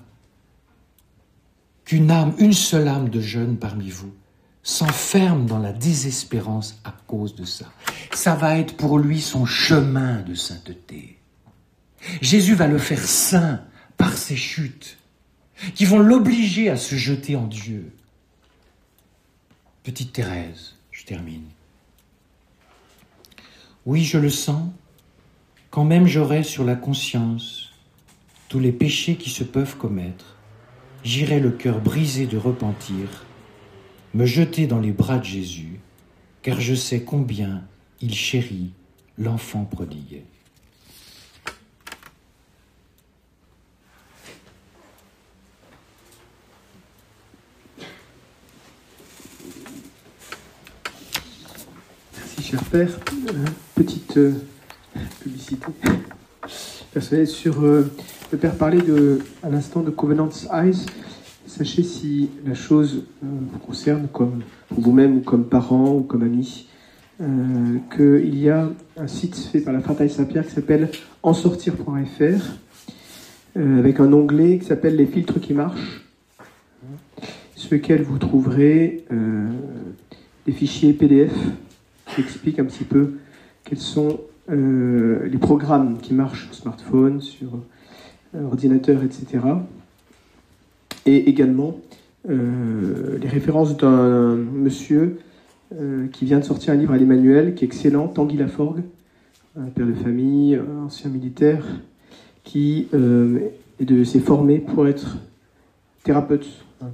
[1.87, 4.13] qu'une âme, une seule âme de jeune parmi vous,
[4.61, 7.71] s'enferme dans la désespérance à cause de ça.
[8.11, 11.17] Ça va être pour lui son chemin de sainteté.
[12.21, 13.61] Jésus va le faire saint
[13.95, 14.97] par ses chutes,
[15.75, 17.93] qui vont l'obliger à se jeter en Dieu.
[19.83, 21.45] Petite Thérèse, je termine.
[23.85, 24.69] Oui, je le sens,
[25.71, 27.71] quand même j'aurai sur la conscience
[28.49, 30.36] tous les péchés qui se peuvent commettre,
[31.07, 33.23] j'irai le cœur brisé de repentir,
[34.13, 35.79] me jeter dans les bras de Jésus,
[36.41, 37.63] car je sais combien
[38.01, 38.71] il chérit
[39.17, 40.23] l'enfant prodigue.
[52.17, 52.99] Merci, cher Père.
[53.29, 53.45] Euh,
[53.75, 54.33] petite euh,
[55.21, 55.67] publicité
[57.25, 57.61] sur.
[57.61, 60.85] le Père parlait de, à l'instant de Covenant's Eyes.
[61.47, 66.67] Sachez si la chose euh, vous concerne, comme vous-même, ou comme parent, ou comme ami,
[67.21, 70.89] euh, qu'il y a un site fait par la Fraternité Saint-Pierre qui s'appelle
[71.23, 72.21] ensortir.fr,
[73.57, 76.05] euh, avec un onglet qui s'appelle Les filtres qui marchent,
[77.55, 79.05] sur lequel vous trouverez
[80.45, 81.33] des fichiers PDF
[82.13, 83.13] qui expliquent un petit peu
[83.63, 84.19] quels sont
[84.49, 87.49] euh, les programmes qui marchent sur smartphone, sur
[88.35, 89.43] euh, ordinateur, etc.
[91.05, 91.77] Et également
[92.29, 95.19] euh, les références d'un monsieur
[96.13, 98.83] qui vient de sortir un livre à l'Emmanuel qui est excellent, Tanguy Laforgue,
[99.59, 101.65] un père de famille, ancien militaire,
[102.45, 102.87] qui
[104.05, 105.17] s'est formé pour être
[106.05, 106.47] thérapeute,
[106.81, 106.85] hein,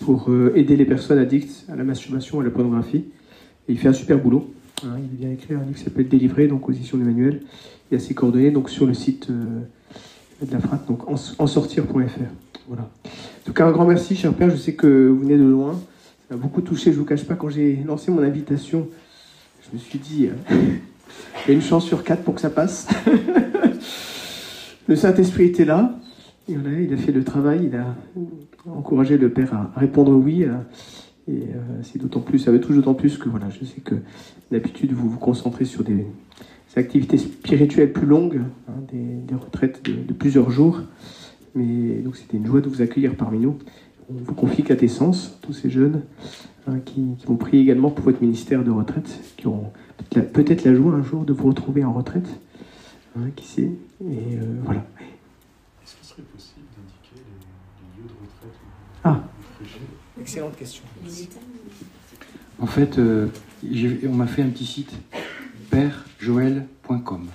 [0.00, 3.04] pour aider les personnes addictes à la masturbation et à la pornographie.
[3.68, 4.52] Et il fait un super boulot.
[4.84, 4.96] Hein.
[4.98, 7.42] il vient écrire un livre qui s'appelle Délivré, donc aux éditions d'Emmanuel.
[7.90, 9.44] Il y a ses coordonnées donc, sur le site euh,
[10.44, 12.20] de la FRAT, donc en, ensortir.fr.
[12.68, 12.82] Voilà.
[12.82, 14.50] En tout cas, un grand merci, cher Père.
[14.50, 15.80] Je sais que vous venez de loin.
[16.28, 16.92] Ça m'a beaucoup touché.
[16.92, 18.88] Je ne vous cache pas, quand j'ai lancé mon invitation,
[19.62, 20.54] je me suis dit, euh,
[21.46, 22.88] il y a une chance sur quatre pour que ça passe.
[24.88, 25.98] le Saint-Esprit était là.
[26.48, 27.70] Il a fait le travail.
[27.70, 27.94] Il a
[28.66, 30.46] encouragé le Père à répondre oui.
[31.30, 33.94] Et euh, c'est d'autant plus, ça me touche d'autant plus que voilà, je sais que
[34.50, 36.06] d'habitude vous vous concentrez sur des,
[36.76, 40.80] activités spirituelles plus longues, hein, des, retraites de, plusieurs jours.
[41.54, 43.58] Mais donc c'était une joie de vous accueillir parmi nous.
[44.08, 46.02] On vous confie quintessence, tous ces jeunes
[46.68, 50.22] hein, qui, qui vont prier également pour votre ministère de retraite, qui auront peut-être la,
[50.22, 52.28] peut-être la joie un jour de vous retrouver en retraite.
[53.18, 54.86] Hein, qui sait Et euh, voilà.
[55.82, 58.68] Est-ce qu'il serait possible d'indiquer les, les lieux de retraite ou
[59.02, 59.20] Ah.
[59.38, 59.80] ou fréchés
[60.20, 60.82] Excellente question.
[62.58, 63.28] En fait, euh,
[64.06, 64.92] on m'a fait un petit site,
[65.70, 67.26] pèrejoël.com.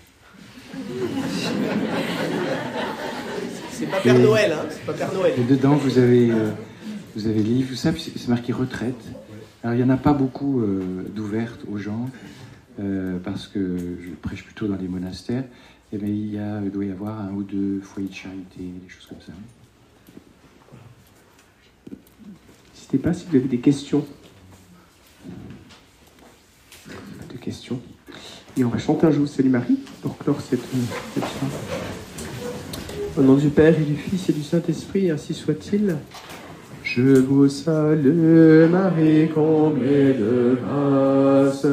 [3.72, 5.34] C'est pas Père Et- Noël, hein C'est pas Père Noël.
[5.38, 6.52] Et dedans, vous avez, euh,
[7.16, 8.96] vous avez livres, tout ça, puis c'est marqué retraite.
[9.64, 12.10] Alors, il n'y en a pas beaucoup euh, d'ouvertes aux gens,
[12.80, 15.44] euh, parce que je prêche plutôt dans les monastères.
[15.92, 18.60] Et bien, il, y a, il doit y avoir un ou deux foyers de charité,
[18.60, 19.34] des choses comme ça.
[22.86, 24.06] N'hésitez pas si vous avez des questions.
[26.88, 27.80] Pas de questions.
[28.56, 30.60] Et on va chanter un Je vous salue Marie pour clore cette,
[31.16, 31.24] cette.
[33.18, 35.98] Au nom du Père et du Fils et du Saint-Esprit, ainsi soit-il.
[36.84, 41.66] Je vous salue Marie, comblée de grâce.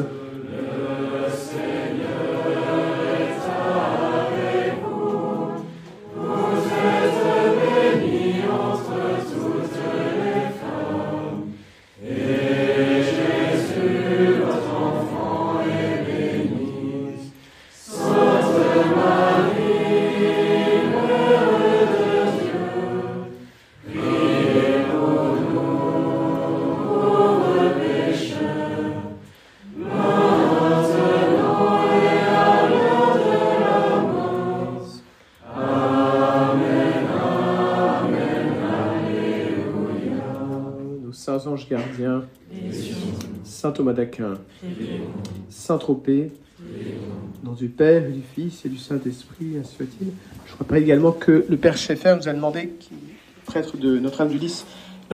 [43.83, 44.37] Thomas d'Aquin,
[45.49, 46.31] Saint Tropez,
[46.61, 50.07] au nom du Père et du Fils et du Saint-Esprit, ainsi soit-il.
[50.45, 52.71] Je rappelle également que le Père Schaeffer nous a demandé,
[53.45, 54.65] prêtre de Notre-Dame du Lys,